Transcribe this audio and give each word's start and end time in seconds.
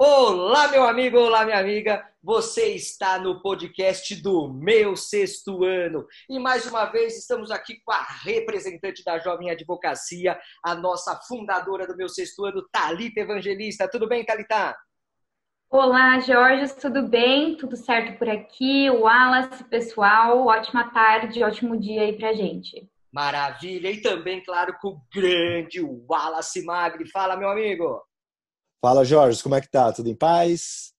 Olá, 0.00 0.68
meu 0.68 0.84
amigo, 0.84 1.18
olá, 1.18 1.44
minha 1.44 1.58
amiga. 1.58 2.08
Você 2.22 2.68
está 2.68 3.18
no 3.18 3.42
podcast 3.42 4.14
do 4.22 4.48
meu 4.48 4.94
sexto 4.94 5.64
ano. 5.64 6.06
E 6.30 6.38
mais 6.38 6.66
uma 6.66 6.84
vez 6.84 7.18
estamos 7.18 7.50
aqui 7.50 7.80
com 7.84 7.90
a 7.90 8.06
representante 8.22 9.02
da 9.02 9.18
Jovem 9.18 9.50
Advocacia, 9.50 10.38
a 10.64 10.76
nossa 10.76 11.18
fundadora 11.26 11.84
do 11.84 11.96
meu 11.96 12.08
sexto 12.08 12.44
ano, 12.44 12.64
Talita 12.70 13.18
Evangelista. 13.18 13.90
Tudo 13.90 14.08
bem, 14.08 14.24
Talita? 14.24 14.76
Olá, 15.68 16.20
Jorge, 16.20 16.72
tudo 16.76 17.08
bem? 17.08 17.56
Tudo 17.56 17.76
certo 17.76 18.16
por 18.20 18.28
aqui? 18.28 18.88
Wallace, 18.88 19.64
pessoal, 19.64 20.46
ótima 20.46 20.92
tarde, 20.92 21.42
ótimo 21.42 21.76
dia 21.76 22.02
aí 22.02 22.16
pra 22.16 22.32
gente. 22.32 22.88
Maravilha! 23.12 23.90
E 23.90 24.00
também, 24.00 24.44
claro, 24.44 24.76
com 24.80 24.90
o 24.90 25.00
grande 25.12 25.80
Wallace 26.08 26.64
Magri. 26.64 27.10
Fala, 27.10 27.36
meu 27.36 27.48
amigo! 27.48 28.00
Fala, 28.80 29.04
Jorge, 29.04 29.42
como 29.42 29.56
é 29.56 29.60
que 29.60 29.68
tá? 29.68 29.92
Tudo 29.92 30.08
em 30.08 30.14
paz? 30.14 30.94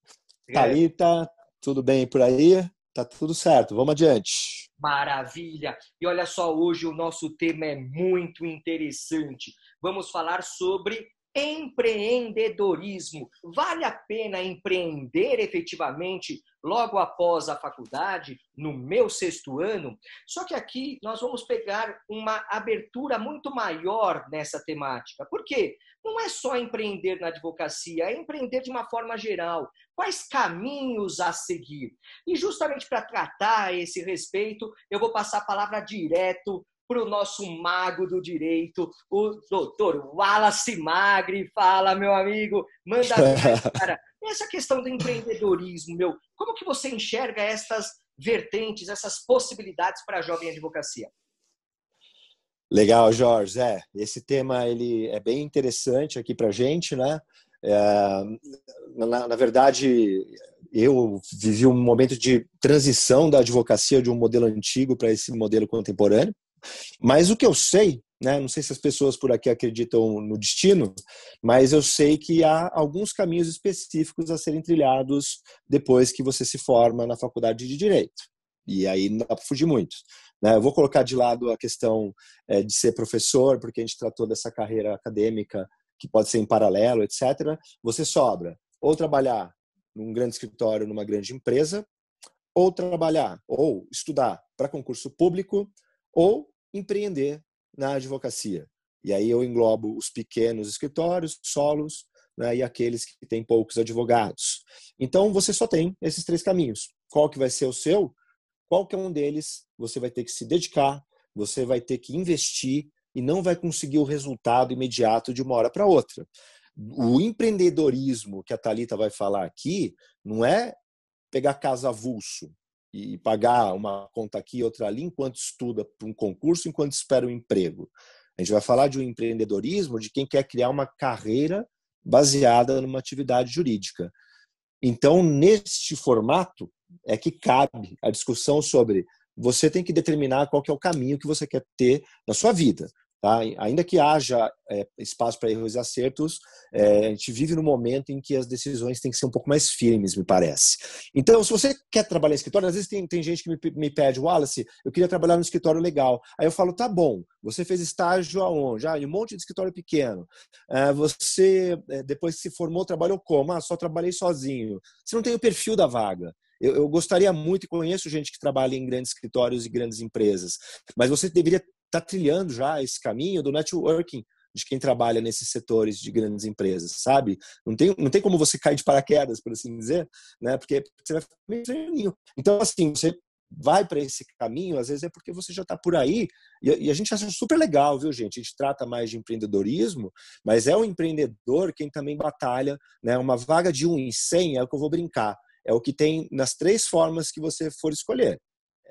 É. 0.49 0.53
Thalita, 0.53 1.29
tudo 1.61 1.81
bem 1.81 2.05
por 2.05 2.21
aí? 2.21 2.69
Tá 2.93 3.05
tudo 3.05 3.33
certo, 3.33 3.73
vamos 3.73 3.91
adiante. 3.93 4.69
Maravilha! 4.77 5.77
E 5.99 6.05
olha 6.05 6.25
só, 6.25 6.53
hoje 6.53 6.85
o 6.85 6.93
nosso 6.93 7.29
tema 7.37 7.65
é 7.65 7.75
muito 7.77 8.45
interessante. 8.45 9.53
Vamos 9.81 10.09
falar 10.09 10.43
sobre 10.43 11.07
empreendedorismo. 11.35 13.29
Vale 13.55 13.85
a 13.85 13.91
pena 13.91 14.41
empreender 14.41 15.39
efetivamente 15.39 16.41
logo 16.63 16.97
após 16.97 17.47
a 17.47 17.55
faculdade, 17.55 18.37
no 18.57 18.73
meu 18.73 19.09
sexto 19.09 19.61
ano? 19.61 19.97
Só 20.27 20.43
que 20.45 20.53
aqui 20.53 20.99
nós 21.01 21.21
vamos 21.21 21.43
pegar 21.43 21.99
uma 22.09 22.43
abertura 22.49 23.17
muito 23.17 23.53
maior 23.53 24.25
nessa 24.31 24.61
temática. 24.63 25.25
Por 25.25 25.43
quê? 25.45 25.77
Não 26.03 26.19
é 26.19 26.29
só 26.29 26.55
empreender 26.57 27.19
na 27.19 27.27
advocacia, 27.27 28.05
é 28.05 28.17
empreender 28.17 28.61
de 28.61 28.71
uma 28.71 28.89
forma 28.89 29.17
geral. 29.17 29.69
Quais 29.95 30.25
caminhos 30.27 31.19
a 31.19 31.33
seguir? 31.33 31.91
E 32.25 32.35
justamente 32.35 32.87
para 32.87 33.01
tratar 33.01 33.73
esse 33.73 34.01
respeito, 34.01 34.71
eu 34.89 34.99
vou 34.99 35.11
passar 35.11 35.39
a 35.39 35.45
palavra 35.45 35.81
direto 35.81 36.65
para 36.89 37.03
o 37.03 37.07
nosso 37.07 37.45
mago 37.61 38.07
do 38.07 38.19
direito, 38.19 38.89
o 39.11 39.39
doutor 39.47 40.09
Wallace 40.15 40.75
Magri. 40.75 41.47
Fala, 41.53 41.93
meu 41.93 42.11
amigo, 42.15 42.65
manda 42.83 43.13
cara. 43.79 43.99
Essa 44.23 44.47
questão 44.47 44.81
do 44.81 44.89
empreendedorismo, 44.89 45.95
meu, 45.95 46.15
como 46.35 46.55
que 46.55 46.65
você 46.65 46.89
enxerga 46.89 47.43
essas 47.43 47.91
vertentes, 48.17 48.89
essas 48.89 49.23
possibilidades 49.23 50.03
para 50.03 50.17
a 50.17 50.21
jovem 50.21 50.49
advocacia? 50.49 51.07
Legal, 52.71 53.11
Jorge. 53.13 53.59
É, 53.59 53.81
esse 53.93 54.25
tema 54.25 54.67
ele 54.67 55.07
é 55.09 55.19
bem 55.19 55.41
interessante 55.41 56.17
aqui 56.17 56.33
para 56.33 56.47
a 56.47 56.51
gente, 56.51 56.95
né? 56.95 57.19
É, 57.63 58.23
na, 58.95 59.27
na, 59.27 59.35
verdade, 59.35 60.25
eu 60.71 61.21
vivi 61.39 61.67
um 61.67 61.73
momento 61.73 62.17
de 62.17 62.47
transição 62.59 63.29
da 63.29 63.39
advocacia 63.39 64.01
de 64.01 64.09
um 64.09 64.15
modelo 64.15 64.47
antigo 64.47 64.95
para 64.97 65.11
esse 65.11 65.31
modelo 65.31 65.67
contemporâneo. 65.67 66.33
Mas 67.01 67.29
o 67.29 67.37
que 67.37 67.45
eu 67.45 67.53
sei, 67.53 68.01
né, 68.21 68.39
não 68.39 68.47
sei 68.47 68.61
se 68.63 68.73
as 68.73 68.79
pessoas 68.79 69.17
por 69.17 69.31
aqui 69.31 69.49
acreditam 69.49 70.21
no 70.21 70.37
destino, 70.37 70.93
mas 71.41 71.73
eu 71.73 71.81
sei 71.81 72.17
que 72.17 72.43
há 72.43 72.69
alguns 72.73 73.13
caminhos 73.13 73.47
específicos 73.47 74.29
a 74.29 74.37
serem 74.37 74.61
trilhados 74.61 75.41
depois 75.67 76.11
que 76.11 76.23
você 76.23 76.43
se 76.43 76.57
forma 76.57 77.07
na 77.07 77.17
faculdade 77.17 77.67
de 77.67 77.77
Direito. 77.77 78.23
E 78.67 78.85
aí 78.85 79.09
não 79.09 79.19
dá 79.19 79.25
para 79.25 79.37
fugir 79.37 79.65
muito. 79.65 79.95
Né? 80.41 80.55
Eu 80.55 80.61
vou 80.61 80.73
colocar 80.73 81.03
de 81.03 81.15
lado 81.15 81.49
a 81.51 81.57
questão 81.57 82.13
é, 82.47 82.61
de 82.61 82.73
ser 82.73 82.93
professor, 82.93 83.59
porque 83.59 83.81
a 83.81 83.85
gente 83.85 83.97
tratou 83.97 84.27
dessa 84.27 84.51
carreira 84.51 84.93
acadêmica 84.93 85.67
que 85.99 86.07
pode 86.07 86.29
ser 86.29 86.37
em 86.37 86.45
paralelo, 86.45 87.03
etc. 87.03 87.57
Você 87.83 88.05
sobra 88.05 88.57
ou 88.81 88.95
trabalhar 88.95 89.53
num 89.95 90.13
grande 90.13 90.35
escritório, 90.35 90.87
numa 90.87 91.03
grande 91.03 91.33
empresa, 91.33 91.85
ou 92.55 92.71
trabalhar 92.71 93.39
ou 93.47 93.87
estudar 93.91 94.41
para 94.57 94.69
concurso 94.69 95.09
público, 95.09 95.69
ou 96.13 96.49
empreender 96.73 97.41
na 97.77 97.93
advocacia. 97.93 98.67
E 99.03 99.13
aí 99.13 99.29
eu 99.29 99.43
englobo 99.43 99.95
os 99.97 100.09
pequenos 100.09 100.67
escritórios, 100.67 101.39
solos, 101.41 102.05
né, 102.37 102.57
e 102.57 102.63
aqueles 102.63 103.05
que 103.05 103.25
têm 103.25 103.43
poucos 103.43 103.77
advogados. 103.77 104.63
Então 104.99 105.31
você 105.31 105.53
só 105.53 105.67
tem 105.67 105.95
esses 106.01 106.23
três 106.23 106.43
caminhos. 106.43 106.89
Qual 107.09 107.29
que 107.29 107.39
vai 107.39 107.49
ser 107.49 107.65
o 107.65 107.73
seu? 107.73 108.13
Qualquer 108.69 108.97
um 108.97 109.11
deles 109.11 109.65
você 109.77 109.99
vai 109.99 110.11
ter 110.11 110.23
que 110.23 110.31
se 110.31 110.45
dedicar, 110.45 111.03
você 111.33 111.65
vai 111.65 111.81
ter 111.81 111.97
que 111.97 112.15
investir 112.15 112.87
e 113.15 113.21
não 113.21 113.41
vai 113.41 113.55
conseguir 113.55 113.97
o 113.97 114.03
resultado 114.03 114.73
imediato 114.73 115.33
de 115.33 115.41
uma 115.41 115.55
hora 115.55 115.69
para 115.69 115.85
outra. 115.85 116.27
O 116.77 117.19
empreendedorismo 117.19 118.43
que 118.43 118.53
a 118.53 118.57
Talita 118.57 118.95
vai 118.95 119.09
falar 119.09 119.45
aqui 119.45 119.95
não 120.23 120.45
é 120.45 120.73
pegar 121.31 121.55
casa 121.55 121.89
avulso, 121.89 122.53
e 122.93 123.17
pagar 123.19 123.73
uma 123.73 124.07
conta 124.13 124.37
aqui, 124.37 124.63
outra 124.63 124.87
ali, 124.87 125.03
enquanto 125.03 125.35
estuda 125.35 125.85
para 125.85 126.07
um 126.07 126.13
concurso, 126.13 126.67
enquanto 126.67 126.93
espera 126.93 127.25
um 127.25 127.29
emprego. 127.29 127.89
A 128.37 128.41
gente 128.41 128.51
vai 128.51 128.61
falar 128.61 128.87
de 128.87 128.97
um 128.97 129.01
empreendedorismo 129.01 129.99
de 129.99 130.09
quem 130.09 130.25
quer 130.25 130.43
criar 130.47 130.69
uma 130.69 130.87
carreira 130.87 131.67
baseada 132.03 132.81
numa 132.81 132.99
atividade 132.99 133.51
jurídica. 133.51 134.11
Então, 134.81 135.21
neste 135.21 135.95
formato, 135.95 136.71
é 137.05 137.17
que 137.17 137.31
cabe 137.31 137.97
a 138.01 138.09
discussão 138.09 138.61
sobre 138.61 139.05
você 139.35 139.69
tem 139.69 139.83
que 139.83 139.93
determinar 139.93 140.47
qual 140.47 140.61
que 140.61 140.71
é 140.71 140.73
o 140.73 140.79
caminho 140.79 141.17
que 141.17 141.27
você 141.27 141.47
quer 141.47 141.63
ter 141.77 142.03
na 142.27 142.33
sua 142.33 142.51
vida. 142.51 142.89
Tá? 143.21 143.39
Ainda 143.57 143.83
que 143.83 143.99
haja 143.99 144.49
é, 144.71 144.87
espaço 144.97 145.37
para 145.39 145.51
erros 145.51 145.75
e 145.75 145.79
acertos, 145.79 146.39
é, 146.73 147.07
a 147.07 147.09
gente 147.09 147.31
vive 147.33 147.53
no 147.53 147.61
momento 147.61 148.11
em 148.11 148.21
que 148.21 148.33
as 148.33 148.47
decisões 148.47 149.01
têm 149.01 149.11
que 149.11 149.17
ser 149.17 149.25
um 149.25 149.31
pouco 149.31 149.49
mais 149.49 149.71
firmes, 149.71 150.15
me 150.15 150.23
parece. 150.23 150.77
Então, 151.13 151.43
se 151.43 151.51
você 151.51 151.75
quer 151.91 152.07
trabalhar 152.07 152.33
em 152.33 152.35
escritório, 152.35 152.69
às 152.69 152.75
vezes 152.75 152.87
tem, 152.87 153.05
tem 153.05 153.21
gente 153.21 153.43
que 153.43 153.49
me, 153.49 153.57
me 153.75 153.89
pede, 153.89 154.21
Wallace, 154.21 154.65
eu 154.85 154.91
queria 154.91 155.07
trabalhar 155.07 155.35
no 155.35 155.41
escritório 155.41 155.81
legal. 155.81 156.21
Aí 156.39 156.47
eu 156.47 156.51
falo, 156.51 156.71
tá 156.71 156.87
bom, 156.87 157.21
você 157.43 157.65
fez 157.65 157.81
estágio 157.81 158.41
aonde? 158.41 158.87
Ah, 158.87 158.97
em 158.97 159.05
um 159.05 159.09
monte 159.09 159.31
de 159.31 159.41
escritório 159.41 159.73
pequeno. 159.73 160.25
É, 160.69 160.93
você, 160.93 161.77
é, 161.89 162.01
depois 162.01 162.35
que 162.35 162.41
se 162.41 162.55
formou, 162.55 162.85
trabalhou 162.85 163.19
como? 163.19 163.51
Ah, 163.51 163.59
só 163.59 163.75
trabalhei 163.75 164.13
sozinho. 164.13 164.79
Você 165.05 165.15
não 165.15 165.23
tem 165.23 165.33
o 165.33 165.39
perfil 165.39 165.75
da 165.75 165.87
vaga. 165.87 166.33
Eu, 166.61 166.89
gostaria 166.89 167.31
muito, 167.31 167.63
e 167.63 167.67
conheço 167.67 168.09
gente 168.09 168.31
que 168.31 168.39
trabalha 168.39 168.75
em 168.75 168.85
grandes 168.85 169.11
escritórios 169.11 169.65
e 169.65 169.69
grandes 169.69 170.01
empresas, 170.01 170.57
mas 170.97 171.09
você 171.09 171.29
deveria 171.29 171.63
está 171.89 172.01
trilhando 172.01 172.53
já 172.53 172.81
esse 172.81 172.99
caminho 172.99 173.43
do 173.43 173.51
networking 173.51 174.23
de 174.55 174.65
quem 174.65 174.79
trabalha 174.79 175.21
nesses 175.21 175.49
setores 175.49 175.97
de 175.97 176.11
grandes 176.11 176.45
empresas, 176.45 176.93
sabe? 176.97 177.37
Não 177.65 177.75
tem, 177.75 177.95
não 177.97 178.09
tem 178.09 178.21
como 178.21 178.37
você 178.37 178.57
cair 178.57 178.75
de 178.75 178.83
paraquedas, 178.83 179.41
por 179.41 179.51
assim 179.51 179.77
dizer, 179.77 180.07
né? 180.41 180.57
Porque 180.57 180.83
você 181.03 181.13
vai 181.13 181.21
ficar 181.21 181.35
meio 181.47 181.63
treininho. 181.63 182.13
Então, 182.37 182.59
assim, 182.59 182.89
você 182.89 183.15
vai 183.51 183.85
para 183.87 183.99
esse 183.99 184.23
caminho, 184.39 184.77
às 184.77 184.89
vezes 184.89 185.03
é 185.03 185.09
porque 185.09 185.31
você 185.31 185.51
já 185.51 185.63
está 185.63 185.75
por 185.75 185.95
aí, 185.95 186.27
e, 186.61 186.89
a 186.89 186.93
gente 186.93 187.11
acha 187.13 187.29
super 187.31 187.57
legal, 187.57 187.99
viu, 187.99 188.11
gente? 188.11 188.39
A 188.39 188.43
gente 188.43 188.55
trata 188.55 188.85
mais 188.85 189.09
de 189.09 189.17
empreendedorismo, 189.17 190.11
mas 190.45 190.67
é 190.67 190.75
o 190.75 190.85
empreendedor 190.85 191.73
quem 191.75 191.89
também 191.89 192.15
batalha, 192.15 192.77
né? 193.03 193.17
Uma 193.17 193.35
vaga 193.35 193.71
de 193.71 193.87
um 193.87 193.97
em 193.97 194.11
cem 194.11 194.57
é 194.57 194.63
o 194.63 194.67
que 194.67 194.75
eu 194.75 194.79
vou 194.79 194.89
brincar, 194.89 195.35
é 195.65 195.73
o 195.73 195.81
que 195.81 195.93
tem 195.93 196.27
nas 196.31 196.53
três 196.53 196.85
formas 196.85 197.31
que 197.31 197.41
você 197.41 197.69
for 197.71 197.91
escolher. 197.91 198.39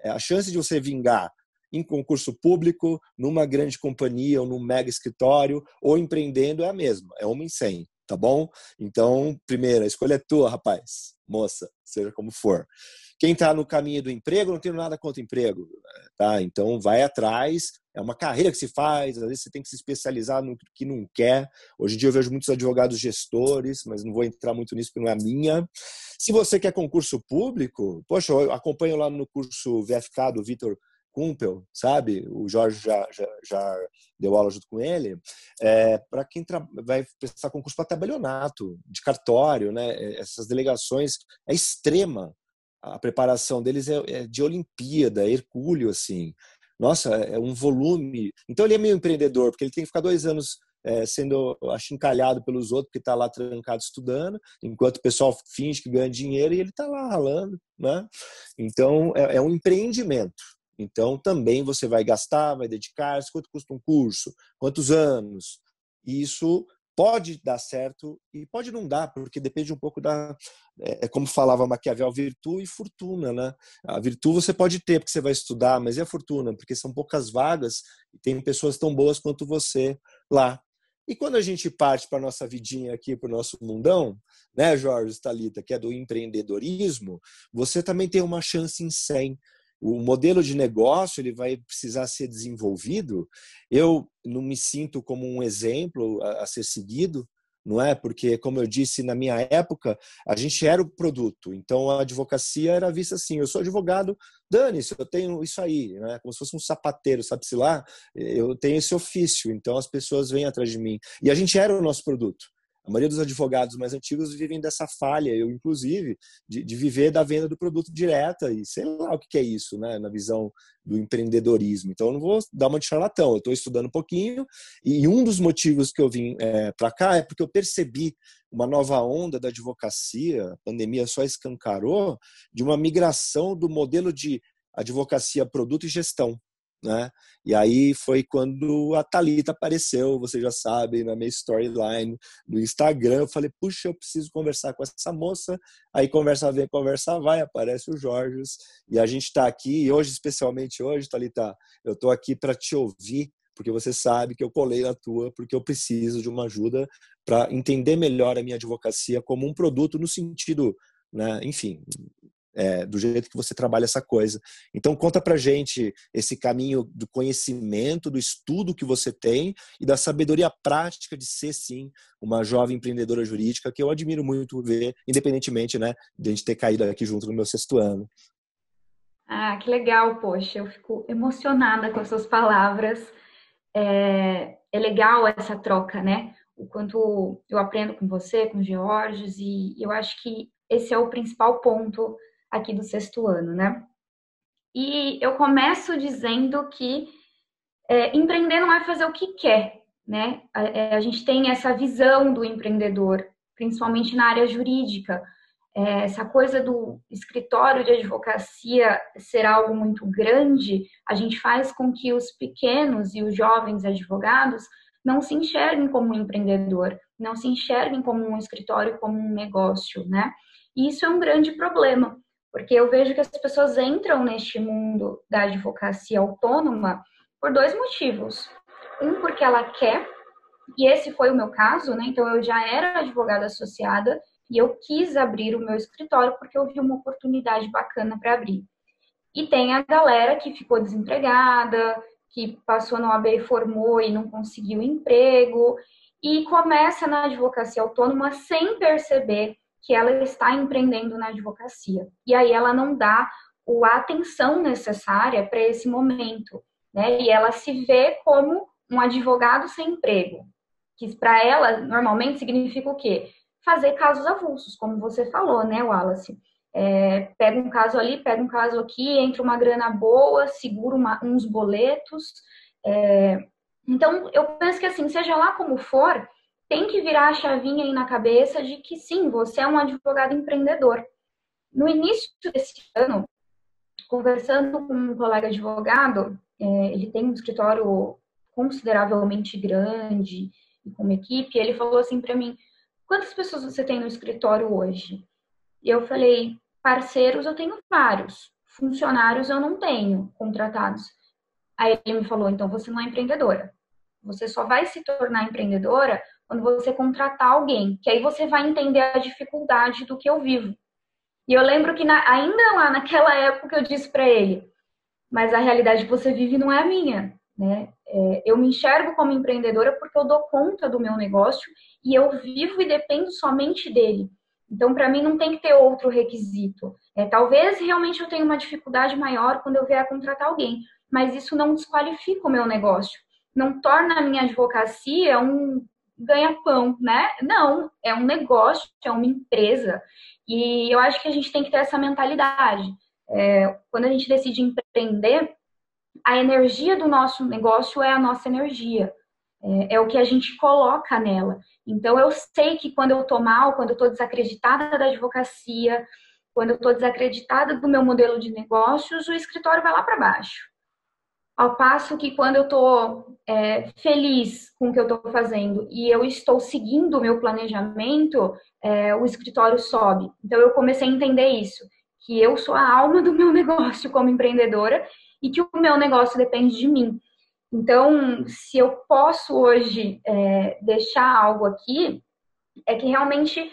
É 0.05 0.11
a 0.11 0.19
chance 0.19 0.51
de 0.51 0.57
você 0.57 0.81
vingar 0.81 1.31
em 1.73 1.83
concurso 1.83 2.33
público, 2.41 3.01
numa 3.17 3.47
grande 3.47 3.79
companhia 3.79 4.41
ou 4.41 4.47
num 4.47 4.61
mega 4.61 4.89
escritório, 4.89 5.63
ou 5.83 5.99
empreendendo 5.99 6.65
é 6.65 6.69
a 6.69 6.73
mesma, 6.73 7.15
é 7.19 7.27
uma 7.27 7.45
em 7.45 7.49
cem, 7.49 7.87
tá 8.07 8.17
bom? 8.17 8.49
Então, 8.79 9.39
primeira, 9.47 9.85
a 9.85 9.89
escolha 9.89 10.15
é 10.15 10.19
tua, 10.19 10.51
rapaz, 10.51 11.15
moça, 11.29 11.69
seja 11.85 12.13
como 12.13 12.31
for. 12.33 12.67
Quem 13.21 13.33
está 13.33 13.53
no 13.53 13.67
caminho 13.67 14.01
do 14.01 14.11
emprego, 14.11 14.53
não 14.53 14.61
tenho 14.61 14.77
nada 14.77 14.97
contra 14.97 15.21
emprego, 15.21 15.69
tá? 16.17 16.41
Então, 16.41 16.81
vai 16.81 17.03
atrás, 17.03 17.73
é 17.93 18.01
uma 18.01 18.15
carreira 18.15 18.53
que 18.53 18.57
se 18.57 18.69
faz, 18.69 19.19
às 19.19 19.25
vezes 19.25 19.43
você 19.43 19.51
tem 19.51 19.61
que 19.61 19.69
se 19.69 19.75
especializar 19.75 20.41
no 20.41 20.57
que 20.73 20.85
não 20.85 21.05
quer. 21.13 21.49
Hoje 21.77 21.97
em 21.97 21.99
dia 21.99 22.09
eu 22.11 22.13
vejo 22.13 22.31
muitos 22.31 22.49
advogados 22.49 22.97
gestores, 22.97 23.83
mas 23.85 24.05
não 24.05 24.13
vou 24.13 24.23
entrar 24.23 24.55
muito 24.55 24.77
nisso 24.77 24.91
porque 24.95 25.05
não 25.05 25.13
é 25.13 25.17
minha. 25.17 25.69
Se 26.17 26.31
você 26.31 26.61
quer 26.61 26.73
concurso 26.73 27.21
público, 27.29 28.05
poxa, 28.07 28.33
eu 28.33 28.53
acompanho 28.53 28.97
lá 28.97 29.11
no 29.11 29.27
curso 29.27 29.83
VFK 29.83 30.33
do 30.35 30.45
Vitor 30.45 30.79
Kumpel, 31.19 31.65
sabe? 31.75 32.25
O 32.31 32.49
Jorge 32.49 32.79
já, 32.79 33.05
já, 33.13 33.27
já 33.45 33.77
deu 34.21 34.37
aula 34.37 34.51
junto 34.51 34.69
com 34.71 34.81
ele. 34.81 35.19
É, 35.61 35.99
para 35.99 36.25
quem 36.25 36.45
vai 36.85 37.05
prestar 37.19 37.51
concurso 37.51 37.75
para 37.75 37.87
tabelionato, 37.87 38.79
de 38.87 39.01
cartório, 39.01 39.73
né? 39.73 39.91
É, 39.97 40.21
essas 40.21 40.47
delegações 40.47 41.17
é 41.49 41.53
extrema. 41.53 42.33
A 42.81 43.01
preparação 43.01 43.61
deles 43.61 43.89
é, 43.89 43.97
é 44.07 44.27
de 44.29 44.45
Olimpíada, 44.45 45.27
é 45.27 45.33
hercúleo, 45.33 45.91
assim. 45.91 46.33
Nossa, 46.79 47.17
é, 47.17 47.35
é 47.35 47.39
um 47.39 47.53
volume. 47.53 48.31
Então 48.49 48.65
ele 48.65 48.75
é 48.75 48.79
meio 48.79 48.95
empreendedor, 48.95 49.51
porque 49.51 49.65
ele 49.65 49.73
tem 49.73 49.83
que 49.83 49.89
ficar 49.89 50.01
dois 50.01 50.25
anos 50.25 50.59
é, 50.85 51.05
sendo 51.05 51.59
achincalhado 51.73 52.45
pelos 52.45 52.71
outros, 52.71 52.93
que 52.93 52.99
está 52.99 53.17
lá 53.17 53.29
trancado 53.29 53.83
estudando, 53.83 54.39
enquanto 54.63 54.99
o 54.99 55.03
pessoal 55.03 55.37
finge 55.53 55.83
que 55.83 55.91
ganha 55.91 56.09
dinheiro 56.09 56.55
e 56.55 56.61
ele 56.61 56.71
está 56.71 56.87
lá 56.87 57.09
ralando. 57.09 57.59
Né? 57.77 58.07
Então, 58.57 59.13
é, 59.17 59.37
é 59.37 59.41
um 59.41 59.51
empreendimento. 59.51 60.43
Então, 60.79 61.19
também 61.19 61.63
você 61.63 61.87
vai 61.89 62.05
gastar, 62.05 62.55
vai 62.55 62.69
dedicar, 62.69 63.21
quanto 63.33 63.51
custa 63.51 63.75
um 63.75 63.81
curso, 63.81 64.33
quantos 64.59 64.91
anos. 64.91 65.61
Isso 66.07 66.67
pode 66.99 67.41
dar 67.45 67.59
certo 67.59 68.21
e 68.35 68.45
pode 68.47 68.73
não 68.73 68.89
dar, 68.89 69.07
porque 69.09 69.39
depende 69.39 69.73
um 69.73 69.79
pouco 69.79 70.01
da. 70.01 70.37
É, 70.81 71.05
é 71.05 71.09
como 71.09 71.27
falava 71.27 71.65
Maquiavel, 71.65 72.11
virtude 72.13 72.65
e 72.65 72.67
fortuna, 72.67 73.33
né? 73.33 73.55
A 73.87 74.01
virtude 74.01 74.35
você 74.37 74.53
pode 74.53 74.81
ter, 74.81 74.99
porque 74.99 75.13
você 75.13 75.21
vai 75.21 75.31
estudar, 75.31 75.79
mas 75.79 75.97
e 75.97 76.01
a 76.01 76.07
fortuna? 76.07 76.57
Porque 76.57 76.75
são 76.75 76.93
poucas 76.93 77.31
vagas 77.31 77.83
e 78.13 78.19
tem 78.19 78.41
pessoas 78.41 78.79
tão 78.79 78.93
boas 78.93 79.21
quanto 79.21 79.47
você 79.47 79.97
lá. 80.29 80.61
E 81.07 81.15
quando 81.15 81.37
a 81.37 81.41
gente 81.41 81.71
parte 81.71 82.09
para 82.09 82.19
a 82.19 82.23
nossa 82.23 82.49
vidinha 82.49 82.93
aqui, 82.93 83.17
para 83.17 83.29
o 83.29 83.33
nosso 83.33 83.57
mundão, 83.63 84.19
né, 84.55 84.77
Jorge 84.77 85.21
Talita, 85.21 85.63
que 85.63 85.73
é 85.73 85.79
do 85.79 85.93
empreendedorismo, 85.93 87.21
você 87.53 87.81
também 87.81 88.09
tem 88.09 88.21
uma 88.21 88.43
chance 88.43 88.83
em 88.83 88.91
100 88.91 89.39
o 89.81 90.01
modelo 90.01 90.43
de 90.43 90.57
negócio 90.57 91.21
ele 91.21 91.33
vai 91.33 91.57
precisar 91.57 92.07
ser 92.07 92.29
desenvolvido. 92.29 93.29
Eu 93.71 94.09
não 94.25 94.43
me 94.43 94.57
sinto 94.57 95.03
como 95.03 95.27
um 95.27 95.43
exemplo 95.43 96.23
a, 96.23 96.43
a, 96.43 96.47
ser 96.47 96.65
seguido, 96.65 97.29
não 97.65 97.81
é? 97.81 97.95
Porque, 97.95 98.39
como 98.39 98.61
eu 98.61 98.67
disse, 98.67 99.03
na 99.03 99.15
minha 99.15 99.41
época, 99.51 99.99
a 100.27 100.35
gente 100.35 100.67
era 100.67 100.81
o 100.81 100.89
produto. 100.89 101.53
Então, 101.53 101.91
a 101.91 102.01
advocacia 102.01 102.73
era 102.73 102.91
vista 102.91 103.15
assim: 103.15 103.39
eu 103.39 103.47
sou 103.47 103.61
advogado, 103.61 104.17
dane-se, 104.51 104.95
eu 104.99 105.07
tenho 105.07 105.43
isso 105.43 105.61
aí, 105.61 105.93
né? 105.95 106.19
como 106.21 106.33
se 106.33 106.39
fosse 106.39 106.57
um 106.57 106.61
sapateiro, 106.61 107.23
sabe-se 107.23 107.55
lá? 107.55 107.85
Eu 108.15 108.57
tenho 108.57 108.77
esse 108.77 108.95
ofício, 108.95 109.53
então 109.53 109.77
as 109.77 109.87
pessoas 109.87 110.31
vêm 110.31 110.45
atrás 110.45 110.71
de 110.71 110.79
mim. 110.79 110.99
E 111.23 111.31
a 111.31 111.35
gente 111.35 111.59
era 111.59 111.77
o 111.77 111.83
nosso 111.83 112.03
produto. 112.03 112.47
A 112.89 112.91
maioria 112.91 113.11
dos 113.11 113.19
advogados 113.19 113.77
mais 113.77 113.93
antigos 113.93 114.35
vivem 114.35 114.59
dessa 114.59 114.87
falha, 114.99 115.31
eu 115.31 115.51
inclusive, 115.51 116.19
de, 116.49 116.65
de 116.65 116.75
viver 116.75 117.11
da 117.11 117.23
venda 117.23 117.47
do 117.47 117.57
produto 117.57 117.93
direta 117.93 118.51
e 118.51 118.65
sei 118.65 118.83
lá 118.87 119.15
o 119.15 119.19
que, 119.19 119.29
que 119.29 119.37
é 119.37 119.43
isso, 119.43 119.79
né, 119.79 119.99
na 119.99 120.09
visão 120.09 120.51
do 120.87 120.97
empreendedorismo. 120.97 121.93
Então, 121.93 122.07
eu 122.07 122.13
não 122.15 122.21
vou 122.21 122.39
dar 122.51 122.69
uma 122.69 122.79
de 122.79 122.87
charlatão, 122.87 123.33
eu 123.33 123.37
estou 123.37 123.53
estudando 123.53 123.87
um 123.87 123.91
pouquinho 123.91 124.47
e 124.83 125.07
um 125.07 125.23
dos 125.23 125.39
motivos 125.39 125.93
que 125.93 126.01
eu 126.01 126.09
vim 126.09 126.35
é, 126.41 126.73
para 126.73 126.91
cá 126.91 127.17
é 127.17 127.23
porque 127.23 127.43
eu 127.43 127.49
percebi 127.49 128.17
uma 128.51 128.67
nova 128.67 129.03
onda 129.03 129.39
da 129.39 129.49
advocacia, 129.49 130.47
a 130.47 130.57
pandemia 130.65 131.07
só 131.07 131.23
escancarou, 131.23 132.19
de 132.51 132.63
uma 132.63 132.79
migração 132.79 133.55
do 133.55 133.69
modelo 133.69 134.11
de 134.11 134.41
advocacia 134.75 135.45
produto 135.45 135.85
e 135.85 135.91
gestão 135.91 136.41
né? 136.83 137.11
E 137.45 137.55
aí 137.55 137.95
foi 137.95 138.23
quando 138.23 138.95
a 138.95 139.03
Talita 139.03 139.53
apareceu, 139.53 140.19
você 140.19 140.41
já 140.41 140.51
sabe, 140.51 141.05
na 141.05 141.17
minha 141.17 141.29
storyline 141.29 142.17
do 142.47 142.61
Instagram. 142.61 143.21
Eu 143.21 143.29
falei, 143.29 143.51
puxa, 143.61 143.89
eu 143.89 143.95
preciso 143.95 144.31
conversar 144.33 144.75
com 144.75 144.83
essa 144.83 145.13
moça. 145.13 145.59
Aí 145.93 146.09
conversa 146.09 146.53
vem, 146.53 146.69
conversa 146.69 147.19
vai, 147.21 147.41
aparece 147.41 147.91
o 147.91 147.97
Jorge. 147.97 148.43
E 148.89 148.99
a 148.99 149.07
gente 149.07 149.25
está 149.25 149.47
aqui, 149.47 149.85
e 149.85 149.93
hoje, 149.93 150.11
especialmente 150.11 150.83
hoje, 150.83 151.09
Talita, 151.09 151.57
eu 151.85 151.95
estou 151.95 152.11
aqui 152.11 152.37
para 152.37 152.55
te 152.55 152.77
ouvir, 152.77 153.33
porque 153.55 153.73
você 153.73 153.93
sabe 153.93 154.37
que 154.37 154.45
eu 154.45 154.51
colei 154.51 154.83
na 154.83 154.95
tua, 154.95 155.33
porque 155.33 155.55
eu 155.55 155.63
preciso 155.63 156.23
de 156.23 156.29
uma 156.29 156.45
ajuda 156.45 156.87
para 157.27 157.53
entender 157.53 157.97
melhor 157.97 158.39
a 158.39 158.43
minha 158.43 158.57
advocacia 158.57 159.21
como 159.21 159.47
um 159.47 159.53
produto 159.53 159.99
no 159.99 160.07
sentido, 160.07 160.77
né, 161.13 161.41
enfim, 161.43 161.83
é, 162.59 162.85
do 162.85 162.99
jeito 162.99 163.31
que 163.31 163.37
você 163.37 163.55
trabalha 163.55 163.85
essa 163.85 164.03
coisa. 164.03 164.41
Então 164.75 164.97
conta 164.97 165.21
pra 165.21 165.37
gente 165.37 165.95
esse 166.13 166.37
caminho 166.37 166.83
do 166.93 167.07
conhecimento, 167.07 168.11
do 168.11 168.19
estudo 168.19 168.75
que 168.75 168.85
você 168.85 169.13
tem 169.13 169.55
e 169.81 169.87
da 169.87 169.97
sabedoria 169.97 170.53
prática 170.63 171.17
de 171.17 171.25
ser 171.25 171.53
sim 171.53 171.93
uma 172.21 172.43
jovem 172.43 172.77
empreendedora 172.77 173.25
jurídica 173.25 173.71
que 173.71 173.81
eu 173.81 173.91
admiro 173.91 174.25
muito 174.25 174.61
ver, 174.61 174.93
independentemente, 175.07 175.79
né, 175.79 175.95
de 176.19 176.31
a 176.31 176.33
gente 176.33 176.45
ter 176.45 176.57
caído 176.57 176.83
aqui 176.83 177.07
junto 177.07 177.27
no 177.29 177.33
meu 177.33 177.47
sexto 177.47 177.79
ano. 177.79 178.09
Ah, 179.29 179.57
que 179.59 179.71
legal, 179.71 180.17
poxa, 180.17 180.59
eu 180.59 180.67
fico 180.67 181.05
emocionada 181.09 181.91
com 181.91 182.01
as 182.01 182.09
suas 182.09 182.27
palavras. 182.27 183.13
É, 183.77 184.57
é 184.73 184.79
legal 184.79 185.29
essa 185.29 185.57
troca, 185.57 186.03
né? 186.03 186.35
O 186.57 186.67
quanto 186.67 187.41
eu 187.49 187.59
aprendo 187.59 187.95
com 187.95 188.09
você, 188.09 188.47
com 188.47 188.59
o 188.59 188.65
Georges, 188.65 189.37
e 189.39 189.77
eu 189.79 189.93
acho 189.93 190.21
que 190.23 190.51
esse 190.69 190.93
é 190.93 190.99
o 190.99 191.09
principal 191.09 191.61
ponto 191.61 192.17
aqui 192.51 192.73
do 192.75 192.83
sexto 192.83 193.27
ano, 193.27 193.55
né? 193.55 193.85
E 194.75 195.19
eu 195.23 195.37
começo 195.37 195.99
dizendo 195.99 196.69
que 196.69 197.09
é, 197.89 198.17
empreender 198.17 198.61
não 198.61 198.73
é 198.73 198.85
fazer 198.85 199.05
o 199.05 199.13
que 199.13 199.29
quer, 199.35 199.83
né? 200.07 200.43
A, 200.55 200.63
é, 200.63 200.95
a, 200.95 201.01
gente 201.01 201.25
tem 201.25 201.51
essa 201.51 201.75
visão 201.75 202.33
do 202.33 202.45
empreendedor, 202.45 203.27
principalmente 203.57 204.15
na 204.15 204.27
área 204.27 204.47
jurídica. 204.47 205.23
É, 205.75 206.05
essa 206.05 206.25
coisa 206.25 206.63
do 206.63 207.01
escritório 207.11 207.85
de 207.85 207.93
advocacia 207.93 209.01
ser 209.17 209.47
algo 209.47 209.75
muito 209.75 210.07
grande, 210.07 210.87
a 211.09 211.15
gente 211.15 211.41
faz 211.41 211.73
com 211.73 211.93
que 211.93 212.13
os 212.13 212.31
pequenos 212.33 213.15
e 213.15 213.23
os 213.23 213.35
jovens 213.35 213.85
advogados 213.85 214.65
não 215.05 215.21
se 215.21 215.35
enxerguem 215.35 215.89
como 215.89 216.11
um 216.11 216.15
empreendedor, 216.15 216.99
não 217.19 217.35
se 217.35 217.49
enxerguem 217.49 218.03
como 218.03 218.25
um 218.29 218.37
escritório, 218.37 218.99
como 218.99 219.19
um 219.19 219.33
negócio, 219.33 220.07
né? 220.09 220.33
E 220.77 220.89
isso 220.89 221.05
é 221.07 221.09
um 221.09 221.19
grande 221.19 221.53
problema, 221.53 222.19
porque 222.59 222.75
eu 222.75 222.91
vejo 222.91 223.15
que 223.15 223.21
as 223.21 223.29
pessoas 223.29 223.79
entram 223.79 224.25
neste 224.25 224.59
mundo 224.59 225.23
da 225.31 225.43
advocacia 225.43 226.19
autônoma 226.19 227.05
por 227.41 227.53
dois 227.53 227.73
motivos. 227.73 228.51
Um, 229.01 229.21
porque 229.21 229.45
ela 229.45 229.63
quer, 229.63 230.05
e 230.77 230.91
esse 230.91 231.13
foi 231.13 231.31
o 231.31 231.37
meu 231.37 231.51
caso, 231.51 231.95
né? 231.95 232.07
Então 232.09 232.29
eu 232.29 232.43
já 232.43 232.67
era 232.67 232.99
advogada 232.99 233.47
associada 233.47 234.21
e 234.51 234.59
eu 234.59 234.77
quis 234.83 235.17
abrir 235.17 235.55
o 235.55 235.61
meu 235.61 235.77
escritório 235.77 236.35
porque 236.37 236.59
eu 236.59 236.67
vi 236.67 236.81
uma 236.81 236.97
oportunidade 236.97 237.71
bacana 237.71 238.19
para 238.19 238.35
abrir. 238.35 238.65
E 239.33 239.47
tem 239.47 239.73
a 239.73 239.83
galera 239.83 240.35
que 240.35 240.53
ficou 240.53 240.83
desempregada, 240.83 242.03
que 242.31 242.59
passou 242.67 242.99
no 242.99 243.13
AB 243.13 243.37
e 243.37 243.41
formou 243.41 244.01
e 244.01 244.11
não 244.11 244.29
conseguiu 244.29 244.83
emprego, 244.83 245.77
e 246.21 246.43
começa 246.43 247.07
na 247.07 247.27
advocacia 247.27 247.81
autônoma 247.81 248.33
sem 248.33 248.81
perceber 248.81 249.57
que 249.83 249.95
ela 249.95 250.23
está 250.23 250.53
empreendendo 250.55 251.17
na 251.17 251.29
advocacia. 251.29 252.07
E 252.27 252.35
aí 252.35 252.53
ela 252.53 252.73
não 252.73 252.97
dá 252.97 253.31
a 253.85 253.97
atenção 253.97 254.63
necessária 254.63 255.47
para 255.47 255.61
esse 255.61 255.89
momento, 255.89 256.63
né? 256.93 257.21
E 257.21 257.29
ela 257.29 257.53
se 257.53 257.85
vê 257.85 258.19
como 258.25 258.67
um 258.91 259.01
advogado 259.01 259.69
sem 259.69 259.91
emprego, 259.91 260.47
que 260.97 261.15
para 261.17 261.45
ela 261.45 261.79
normalmente 261.79 262.39
significa 262.39 262.89
o 262.89 262.97
quê? 262.97 263.31
Fazer 263.65 263.93
casos 263.93 264.27
avulsos, 264.27 264.75
como 264.77 264.99
você 264.99 265.31
falou, 265.31 265.65
né, 265.65 265.83
Wallace? 265.83 266.39
É, 266.75 267.33
pega 267.37 267.59
um 267.59 267.69
caso 267.69 267.99
ali, 267.99 268.23
pega 268.23 268.43
um 268.43 268.49
caso 268.49 268.81
aqui, 268.81 269.19
entra 269.19 269.43
uma 269.43 269.57
grana 269.57 269.91
boa, 269.91 270.47
segura 270.49 270.97
uma, 270.97 271.21
uns 271.23 271.45
boletos. 271.45 272.33
É, 272.85 273.39
então, 273.87 274.31
eu 274.33 274.45
penso 274.57 274.79
que 274.79 274.87
assim, 274.87 275.09
seja 275.09 275.35
lá 275.37 275.53
como 275.53 275.77
for, 275.77 276.29
tem 276.69 276.87
que 276.87 277.01
virar 277.01 277.29
a 277.29 277.35
chavinha 277.35 277.85
aí 277.85 277.93
na 277.93 278.05
cabeça 278.05 278.63
de 278.63 278.77
que 278.77 278.97
sim, 278.97 279.31
você 279.31 279.61
é 279.61 279.67
um 279.67 279.79
advogado 279.79 280.35
empreendedor. 280.35 281.05
No 281.73 281.89
início 281.89 282.31
desse 282.53 282.75
ano, 282.95 283.25
conversando 284.09 284.87
com 284.87 284.95
um 284.95 285.17
colega 285.17 285.49
advogado, 285.49 286.39
é, 286.61 286.93
ele 286.93 287.11
tem 287.11 287.25
um 287.25 287.33
escritório 287.33 288.19
consideravelmente 288.53 289.57
grande 289.57 290.51
e 290.85 290.91
com 290.91 291.05
uma 291.05 291.15
equipe, 291.15 291.59
ele 291.59 291.75
falou 291.75 291.99
assim 291.99 292.21
para 292.21 292.35
mim: 292.35 292.57
quantas 293.07 293.33
pessoas 293.33 293.65
você 293.65 293.85
tem 293.85 294.01
no 294.01 294.07
escritório 294.07 294.73
hoje? 294.73 295.25
E 295.83 295.89
eu 295.89 296.07
falei: 296.07 296.57
parceiros 296.83 297.47
eu 297.47 297.55
tenho 297.55 297.79
vários, 297.89 298.51
funcionários 298.67 299.49
eu 299.49 299.61
não 299.61 299.79
tenho 299.79 300.33
contratados. 300.35 301.03
Aí 301.79 302.01
ele 302.05 302.21
me 302.21 302.25
falou: 302.27 302.49
então 302.49 302.69
você 302.69 302.91
não 302.91 303.01
é 303.01 303.05
empreendedora. 303.05 303.73
Você 304.23 304.49
só 304.49 304.65
vai 304.65 304.85
se 304.87 305.03
tornar 305.05 305.45
empreendedora 305.45 306.21
quando 306.49 306.63
você 306.63 306.93
contratar 306.93 307.53
alguém, 307.53 307.99
que 308.03 308.09
aí 308.09 308.23
você 308.23 308.47
vai 308.47 308.67
entender 308.67 309.01
a 309.01 309.19
dificuldade 309.19 310.07
do 310.07 310.17
que 310.17 310.29
eu 310.29 310.41
vivo. 310.41 310.75
E 311.47 311.53
eu 311.53 311.63
lembro 311.63 311.95
que 311.95 312.05
na, 312.05 312.29
ainda 312.31 312.73
lá 312.75 312.91
naquela 312.91 313.35
época 313.35 313.77
eu 313.77 313.83
disse 313.83 314.11
para 314.11 314.27
ele, 314.27 314.67
mas 315.31 315.53
a 315.53 315.59
realidade 315.59 316.05
que 316.05 316.11
você 316.11 316.33
vive 316.33 316.57
não 316.57 316.73
é 316.73 316.81
a 316.81 316.87
minha, 316.87 317.39
né? 317.57 317.89
É, 318.11 318.43
eu 318.47 318.57
me 318.57 318.69
enxergo 318.69 319.15
como 319.15 319.33
empreendedora 319.33 319.93
porque 319.93 320.17
eu 320.19 320.25
dou 320.25 320.41
conta 320.45 320.89
do 320.89 320.99
meu 320.99 321.17
negócio 321.17 321.71
e 322.03 322.15
eu 322.15 322.31
vivo 322.41 322.81
e 322.81 322.89
dependo 322.89 323.31
somente 323.31 323.93
dele. 323.93 324.31
Então, 324.71 324.95
para 324.95 325.09
mim, 325.09 325.23
não 325.23 325.37
tem 325.37 325.53
que 325.53 325.63
ter 325.63 325.75
outro 325.75 326.09
requisito. 326.09 326.95
É, 327.15 327.27
talvez 327.27 327.79
realmente 327.79 328.21
eu 328.21 328.29
tenha 328.29 328.45
uma 328.45 328.57
dificuldade 328.57 329.17
maior 329.17 329.63
quando 329.63 329.77
eu 329.77 329.87
vier 329.87 330.09
contratar 330.09 330.49
alguém, 330.49 330.81
mas 331.11 331.35
isso 331.35 331.55
não 331.57 331.75
desqualifica 331.75 332.47
o 332.47 332.51
meu 332.51 332.67
negócio, 332.67 333.19
não 333.55 333.81
torna 333.81 334.19
a 334.19 334.23
minha 334.23 334.43
advocacia 334.43 335.39
um 335.39 335.85
ganha-pão, 336.19 336.97
né? 337.01 337.29
Não, 337.43 337.91
é 338.05 338.13
um 338.15 338.25
negócio, 338.25 338.91
é 339.05 339.11
uma 339.11 339.27
empresa. 339.27 340.03
E 340.47 340.93
eu 340.93 340.99
acho 340.99 341.23
que 341.23 341.29
a 341.29 341.31
gente 341.31 341.53
tem 341.53 341.63
que 341.63 341.71
ter 341.71 341.79
essa 341.79 341.99
mentalidade. 341.99 342.89
É, 343.31 343.79
quando 343.91 344.07
a 344.07 344.09
gente 344.09 344.29
decide 344.29 344.63
empreender, 344.63 345.55
a 346.27 346.37
energia 346.37 346.97
do 346.97 347.07
nosso 347.07 347.45
negócio 347.45 348.03
é 348.03 348.11
a 348.11 348.19
nossa 348.19 348.49
energia. 348.49 349.13
É, 349.63 349.95
é 349.95 350.01
o 350.01 350.07
que 350.07 350.19
a 350.19 350.25
gente 350.25 350.57
coloca 350.57 351.19
nela. 351.19 351.61
Então, 351.87 352.19
eu 352.19 352.31
sei 352.31 352.77
que 352.77 352.93
quando 352.93 353.13
eu 353.13 353.25
tô 353.25 353.39
mal, 353.39 353.75
quando 353.75 353.91
eu 353.91 353.97
tô 353.97 354.09
desacreditada 354.09 354.99
da 354.99 355.07
advocacia, 355.07 356.07
quando 356.55 356.71
eu 356.71 356.79
tô 356.79 356.93
desacreditada 356.93 357.77
do 357.77 357.89
meu 357.89 358.05
modelo 358.05 358.39
de 358.39 358.51
negócios, 358.51 359.29
o 359.29 359.33
escritório 359.33 359.83
vai 359.83 359.93
lá 359.93 360.03
para 360.03 360.19
baixo. 360.19 360.69
Ao 361.59 361.75
passo 361.75 362.17
que 362.17 362.37
quando 362.37 362.55
eu 362.55 362.63
estou 362.63 363.37
é, 363.45 363.89
feliz 363.97 364.71
com 364.79 364.91
o 364.91 364.93
que 364.93 365.01
eu 365.01 365.09
estou 365.09 365.33
fazendo 365.33 365.89
e 365.91 366.09
eu 366.09 366.25
estou 366.25 366.61
seguindo 366.61 367.19
o 367.19 367.21
meu 367.21 367.41
planejamento, 367.41 368.55
é, 368.81 369.13
o 369.17 369.25
escritório 369.25 369.77
sobe. 369.77 370.31
Então 370.45 370.61
eu 370.61 370.71
comecei 370.71 371.09
a 371.09 371.11
entender 371.11 371.49
isso, 371.49 371.85
que 372.21 372.41
eu 372.41 372.57
sou 372.57 372.77
a 372.77 372.89
alma 372.89 373.21
do 373.21 373.33
meu 373.33 373.51
negócio 373.53 374.09
como 374.09 374.29
empreendedora 374.29 375.05
e 375.43 375.51
que 375.51 375.61
o 375.61 375.69
meu 375.75 375.97
negócio 375.99 376.39
depende 376.39 376.79
de 376.79 376.87
mim. 376.87 377.19
Então, 377.73 378.45
se 378.47 378.79
eu 378.79 378.93
posso 379.09 379.59
hoje 379.59 380.21
é, 380.25 380.79
deixar 380.81 381.29
algo 381.29 381.67
aqui, 381.67 382.23
é 382.87 382.95
que 382.95 383.09
realmente 383.09 383.69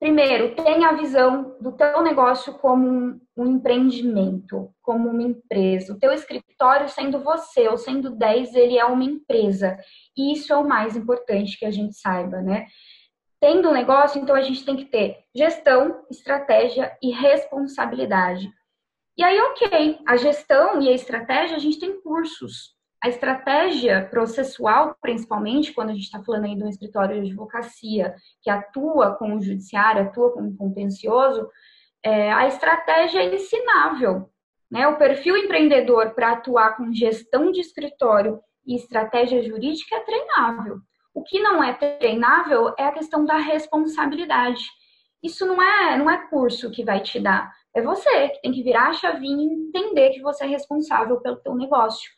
Primeiro, 0.00 0.54
tenha 0.54 0.88
a 0.88 0.94
visão 0.94 1.58
do 1.60 1.72
teu 1.72 2.00
negócio 2.00 2.54
como 2.54 2.88
um, 2.88 3.20
um, 3.42 3.46
empreendimento, 3.46 4.72
como 4.82 5.08
uma 5.08 5.22
empresa. 5.22 5.92
O 5.92 5.98
teu 5.98 6.12
escritório 6.12 6.88
sendo 6.88 7.20
você 7.20 7.68
ou 7.68 7.76
sendo 7.76 8.10
10, 8.10 8.54
ele 8.54 8.78
é 8.78 8.84
uma 8.84 9.04
empresa. 9.04 9.78
E 10.16 10.32
isso 10.32 10.52
é 10.52 10.56
o 10.56 10.68
mais 10.68 10.96
importante 10.96 11.58
que 11.58 11.64
a 11.64 11.70
gente 11.70 11.96
saiba, 11.96 12.40
né? 12.40 12.66
Tendo 13.40 13.70
um 13.70 13.72
negócio, 13.72 14.20
então 14.20 14.36
a 14.36 14.42
gente 14.42 14.64
tem 14.64 14.76
que 14.76 14.84
ter 14.84 15.18
gestão, 15.34 16.04
estratégia 16.10 16.96
e 17.02 17.10
responsabilidade. 17.10 18.50
E 19.16 19.24
aí, 19.24 19.38
ok, 19.40 19.98
a 20.06 20.16
gestão 20.16 20.80
e 20.80 20.88
a 20.88 20.92
estratégia, 20.92 21.56
a 21.56 21.60
gente 21.60 21.78
tem 21.78 22.00
cursos. 22.00 22.74
A 23.02 23.08
estratégia 23.08 24.06
processual, 24.10 24.94
principalmente, 25.00 25.72
quando 25.72 25.88
a 25.88 25.94
gente 25.94 26.04
está 26.04 26.22
falando 26.22 26.44
aí 26.44 26.54
de 26.54 26.62
um 26.62 26.68
escritório 26.68 27.22
de 27.22 27.28
advocacia 27.28 28.14
que 28.42 28.50
atua 28.50 29.16
com 29.16 29.36
o 29.36 29.40
judiciário, 29.40 30.02
atua 30.02 30.32
com 30.32 30.48
o 30.48 30.56
contencioso, 30.56 31.48
é, 32.04 32.32
a 32.32 32.46
estratégia 32.46 33.20
é 33.20 33.34
ensinável. 33.34 34.30
Né? 34.70 34.86
O 34.86 34.96
perfil 34.96 35.36
empreendedor 35.36 36.10
para 36.10 36.32
atuar 36.32 36.76
com 36.76 36.92
gestão 36.92 37.50
de 37.50 37.60
escritório 37.60 38.40
e 38.66 38.76
estratégia 38.76 39.42
jurídica 39.42 39.96
é 39.96 40.00
treinável. 40.00 40.78
O 41.12 41.22
que 41.22 41.40
não 41.40 41.62
é 41.62 41.72
treinável 41.74 42.72
é 42.78 42.84
a 42.84 42.92
questão 42.92 43.24
da 43.24 43.36
responsabilidade. 43.36 44.64
Isso 45.22 45.44
não 45.44 45.60
é, 45.60 45.98
não 45.98 46.08
é 46.08 46.28
curso 46.28 46.70
que 46.70 46.84
vai 46.84 47.00
te 47.00 47.18
dar. 47.18 47.50
É 47.74 47.82
você 47.82 48.28
que 48.30 48.42
tem 48.42 48.52
que 48.52 48.62
virar 48.62 48.88
a 48.88 48.92
chavinha 48.92 49.44
e 49.44 49.68
entender 49.68 50.10
que 50.10 50.22
você 50.22 50.44
é 50.44 50.46
responsável 50.46 51.20
pelo 51.20 51.36
teu 51.36 51.54
negócio. 51.54 52.10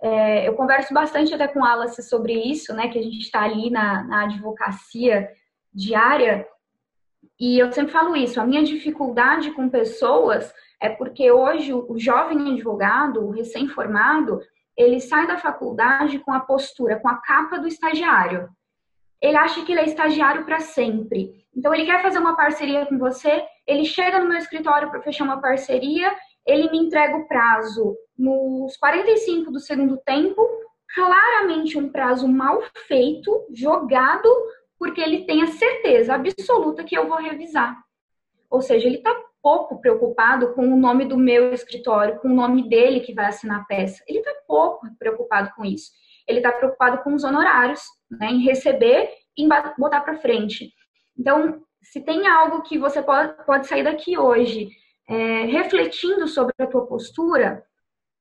É, 0.00 0.48
eu 0.48 0.54
converso 0.54 0.94
bastante 0.94 1.34
até 1.34 1.48
com 1.48 1.60
o 1.60 1.64
Alice 1.64 2.02
sobre 2.04 2.34
isso, 2.34 2.72
né? 2.72 2.88
Que 2.88 2.98
a 2.98 3.02
gente 3.02 3.18
está 3.18 3.42
ali 3.42 3.70
na, 3.70 4.04
na 4.04 4.24
advocacia 4.24 5.28
diária. 5.72 6.46
E 7.38 7.58
eu 7.58 7.70
sempre 7.72 7.92
falo 7.92 8.16
isso, 8.16 8.40
a 8.40 8.46
minha 8.46 8.62
dificuldade 8.62 9.52
com 9.52 9.68
pessoas 9.68 10.52
é 10.80 10.88
porque 10.88 11.30
hoje 11.30 11.72
o 11.72 11.98
jovem 11.98 12.52
advogado, 12.52 13.24
o 13.24 13.30
recém-formado, 13.30 14.40
ele 14.76 15.00
sai 15.00 15.26
da 15.26 15.36
faculdade 15.36 16.18
com 16.20 16.32
a 16.32 16.40
postura, 16.40 17.00
com 17.00 17.08
a 17.08 17.16
capa 17.16 17.58
do 17.58 17.66
estagiário. 17.66 18.48
Ele 19.20 19.36
acha 19.36 19.64
que 19.64 19.72
ele 19.72 19.80
é 19.80 19.84
estagiário 19.84 20.44
para 20.44 20.60
sempre. 20.60 21.44
Então 21.56 21.74
ele 21.74 21.86
quer 21.86 22.00
fazer 22.02 22.18
uma 22.18 22.36
parceria 22.36 22.86
com 22.86 22.98
você, 22.98 23.44
ele 23.66 23.84
chega 23.84 24.20
no 24.20 24.28
meu 24.28 24.38
escritório 24.38 24.90
para 24.90 25.02
fechar 25.02 25.24
uma 25.24 25.40
parceria 25.40 26.12
ele 26.48 26.70
me 26.70 26.78
entrega 26.78 27.14
o 27.14 27.28
prazo 27.28 27.94
nos 28.18 28.74
45 28.78 29.52
do 29.52 29.60
segundo 29.60 29.98
tempo, 29.98 30.42
claramente 30.94 31.76
um 31.76 31.92
prazo 31.92 32.26
mal 32.26 32.62
feito, 32.86 33.46
jogado, 33.52 34.28
porque 34.78 35.00
ele 35.00 35.24
tem 35.24 35.42
a 35.42 35.48
certeza 35.48 36.14
absoluta 36.14 36.84
que 36.84 36.96
eu 36.96 37.08
vou 37.08 37.18
revisar. 37.18 37.76
Ou 38.50 38.62
seja, 38.62 38.86
ele 38.86 38.98
está 38.98 39.14
pouco 39.42 39.80
preocupado 39.80 40.54
com 40.54 40.72
o 40.72 40.76
nome 40.76 41.04
do 41.04 41.16
meu 41.16 41.52
escritório, 41.52 42.18
com 42.20 42.28
o 42.28 42.34
nome 42.34 42.68
dele 42.68 43.00
que 43.00 43.14
vai 43.14 43.26
assinar 43.26 43.60
a 43.60 43.64
peça. 43.64 44.02
Ele 44.06 44.18
está 44.18 44.32
pouco 44.46 44.86
preocupado 44.98 45.50
com 45.56 45.64
isso. 45.64 45.90
Ele 46.26 46.38
está 46.38 46.52
preocupado 46.52 47.02
com 47.02 47.14
os 47.14 47.24
honorários, 47.24 47.82
né, 48.10 48.28
em 48.30 48.42
receber 48.42 49.10
e 49.36 49.44
em 49.44 49.48
botar 49.78 50.00
para 50.00 50.18
frente. 50.18 50.72
Então, 51.18 51.62
se 51.82 52.00
tem 52.00 52.26
algo 52.26 52.62
que 52.62 52.78
você 52.78 53.02
pode, 53.02 53.44
pode 53.44 53.66
sair 53.66 53.82
daqui 53.82 54.18
hoje 54.18 54.68
é, 55.08 55.44
refletindo 55.44 56.28
sobre 56.28 56.52
a 56.58 56.66
tua 56.66 56.86
postura, 56.86 57.64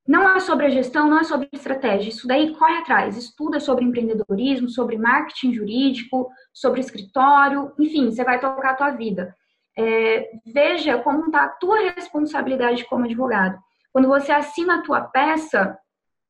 não 0.08 0.30
é 0.36 0.40
sobre 0.40 0.68
a 0.68 0.70
gestão, 0.70 1.10
não 1.10 1.20
é 1.20 1.24
sobre 1.24 1.50
estratégia. 1.52 2.10
Isso 2.10 2.26
daí 2.26 2.56
corre 2.56 2.78
atrás, 2.78 3.18
estuda 3.18 3.60
sobre 3.60 3.84
empreendedorismo, 3.84 4.70
sobre 4.70 4.98
marketing 4.98 5.54
jurídico, 5.54 6.30
sobre 6.54 6.80
escritório, 6.80 7.74
enfim, 7.78 8.10
você 8.10 8.24
vai 8.24 8.40
tocar 8.40 8.72
a 8.72 8.76
tua 8.76 8.92
vida. 8.92 9.36
É, 9.78 10.32
veja 10.46 10.98
como 11.00 11.26
está 11.26 11.44
a 11.44 11.50
tua 11.50 11.80
responsabilidade 11.80 12.86
como 12.86 13.04
advogado. 13.04 13.60
Quando 13.92 14.08
você 14.08 14.32
assina 14.32 14.76
a 14.76 14.82
tua 14.82 15.02
peça, 15.02 15.78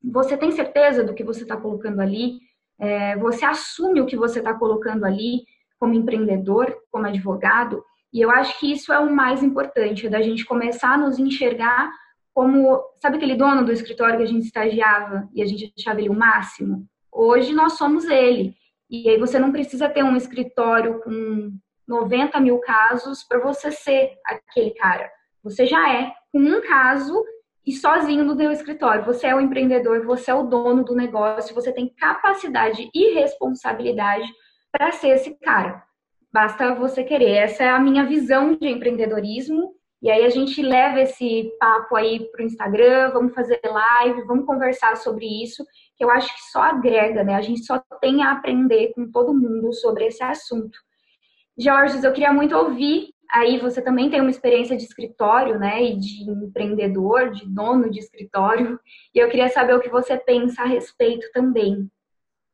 você 0.04 0.36
tem 0.36 0.52
certeza 0.52 1.04
do 1.04 1.14
que 1.14 1.24
você 1.24 1.44
está 1.44 1.56
colocando 1.56 2.02
ali, 2.02 2.40
é, 2.80 3.16
você 3.18 3.46
assume 3.46 4.02
o 4.02 4.06
que 4.06 4.18
você 4.18 4.40
está 4.40 4.54
colocando 4.54 5.06
ali 5.06 5.44
como 5.80 5.94
empreendedor, 5.94 6.76
como 6.92 7.06
advogado, 7.06 7.84
e 8.12 8.22
eu 8.22 8.32
acho 8.32 8.60
que 8.60 8.72
isso 8.72 8.92
é 8.92 8.98
o 8.98 9.14
mais 9.14 9.44
importante, 9.44 10.10
da 10.10 10.22
gente 10.22 10.46
começar 10.46 10.94
a 10.94 10.98
nos 10.98 11.20
enxergar 11.20 11.92
como, 12.38 12.84
sabe 13.02 13.18
aquele 13.18 13.34
dono 13.34 13.66
do 13.66 13.72
escritório 13.72 14.18
que 14.18 14.22
a 14.22 14.28
gente 14.28 14.46
estagiava 14.46 15.28
e 15.34 15.42
a 15.42 15.46
gente 15.48 15.74
achava 15.76 16.00
ele 16.00 16.10
o 16.10 16.14
máximo? 16.14 16.88
Hoje 17.12 17.52
nós 17.52 17.74
somos 17.74 18.06
ele. 18.06 18.54
E 18.88 19.10
aí 19.10 19.18
você 19.18 19.40
não 19.40 19.52
precisa 19.52 19.90
ter 19.90 20.04
um 20.04 20.16
escritório 20.16 21.02
com 21.02 21.52
90 21.88 22.40
mil 22.40 22.60
casos 22.60 23.24
para 23.24 23.40
você 23.40 23.72
ser 23.72 24.12
aquele 24.24 24.70
cara. 24.76 25.10
Você 25.44 25.66
já 25.66 25.92
é 25.92 26.14
com 26.32 26.38
um 26.38 26.62
caso 26.62 27.26
e 27.66 27.72
sozinho 27.72 28.24
no 28.24 28.38
teu 28.38 28.52
escritório. 28.52 29.04
Você 29.06 29.26
é 29.26 29.36
o 29.36 29.42
empreendedor, 29.42 30.06
você 30.06 30.30
é 30.30 30.36
o 30.36 30.44
dono 30.44 30.86
do 30.86 30.94
negócio, 30.94 31.56
você 31.56 31.74
tem 31.74 31.92
capacidade 31.98 32.88
e 32.94 33.16
responsabilidade 33.16 34.32
para 34.72 34.92
ser 34.92 35.08
esse 35.08 35.34
cara. 35.40 35.82
Basta 36.32 36.76
você 36.76 37.04
querer. 37.04 37.32
Essa 37.32 37.64
é 37.64 37.70
a 37.70 37.80
minha 37.80 38.06
visão 38.06 38.54
de 38.54 38.68
empreendedorismo. 38.68 39.74
E 40.02 40.12
aí 40.12 40.24
a 40.24 40.30
gente 40.30 40.62
leva 40.62 41.02
esse 41.02 41.52
papo 41.60 41.96
aí 41.96 42.30
para 42.32 42.44
o 42.44 42.46
Instagram, 42.46 43.12
vamos 43.12 43.34
fazer 43.34 43.60
live, 43.64 44.28
vamos 44.28 44.46
conversar 44.46 44.96
sobre 44.96 45.26
isso, 45.26 45.66
que 45.96 46.04
eu 46.04 46.12
acho 46.12 46.28
que 46.34 46.52
só 46.52 46.62
agrega, 46.62 47.24
né? 47.24 47.34
A 47.36 47.42
gente 47.42 47.66
só 47.66 47.82
tem 48.00 48.22
a 48.22 48.32
aprender 48.32 48.94
com 48.94 49.10
todo 49.12 49.34
mundo 49.34 49.74
sobre 49.74 50.06
esse 50.06 50.24
assunto. 50.24 50.78
Jorge, 51.58 52.06
eu 52.06 52.14
queria 52.14 52.32
muito 52.32 52.56
ouvir. 52.56 53.10
Aí 53.32 53.58
você 53.58 53.82
também 53.82 54.10
tem 54.10 54.22
uma 54.22 54.30
experiência 54.30 54.78
de 54.78 54.84
escritório, 54.84 55.60
né? 55.60 55.84
E 55.84 55.98
de 55.98 56.30
empreendedor, 56.30 57.32
de 57.32 57.46
dono 57.48 57.90
de 57.90 58.00
escritório. 58.00 58.80
E 59.14 59.20
eu 59.20 59.30
queria 59.30 59.50
saber 59.50 59.74
o 59.74 59.80
que 59.80 59.90
você 59.90 60.16
pensa 60.16 60.62
a 60.62 60.66
respeito 60.66 61.28
também. 61.34 61.90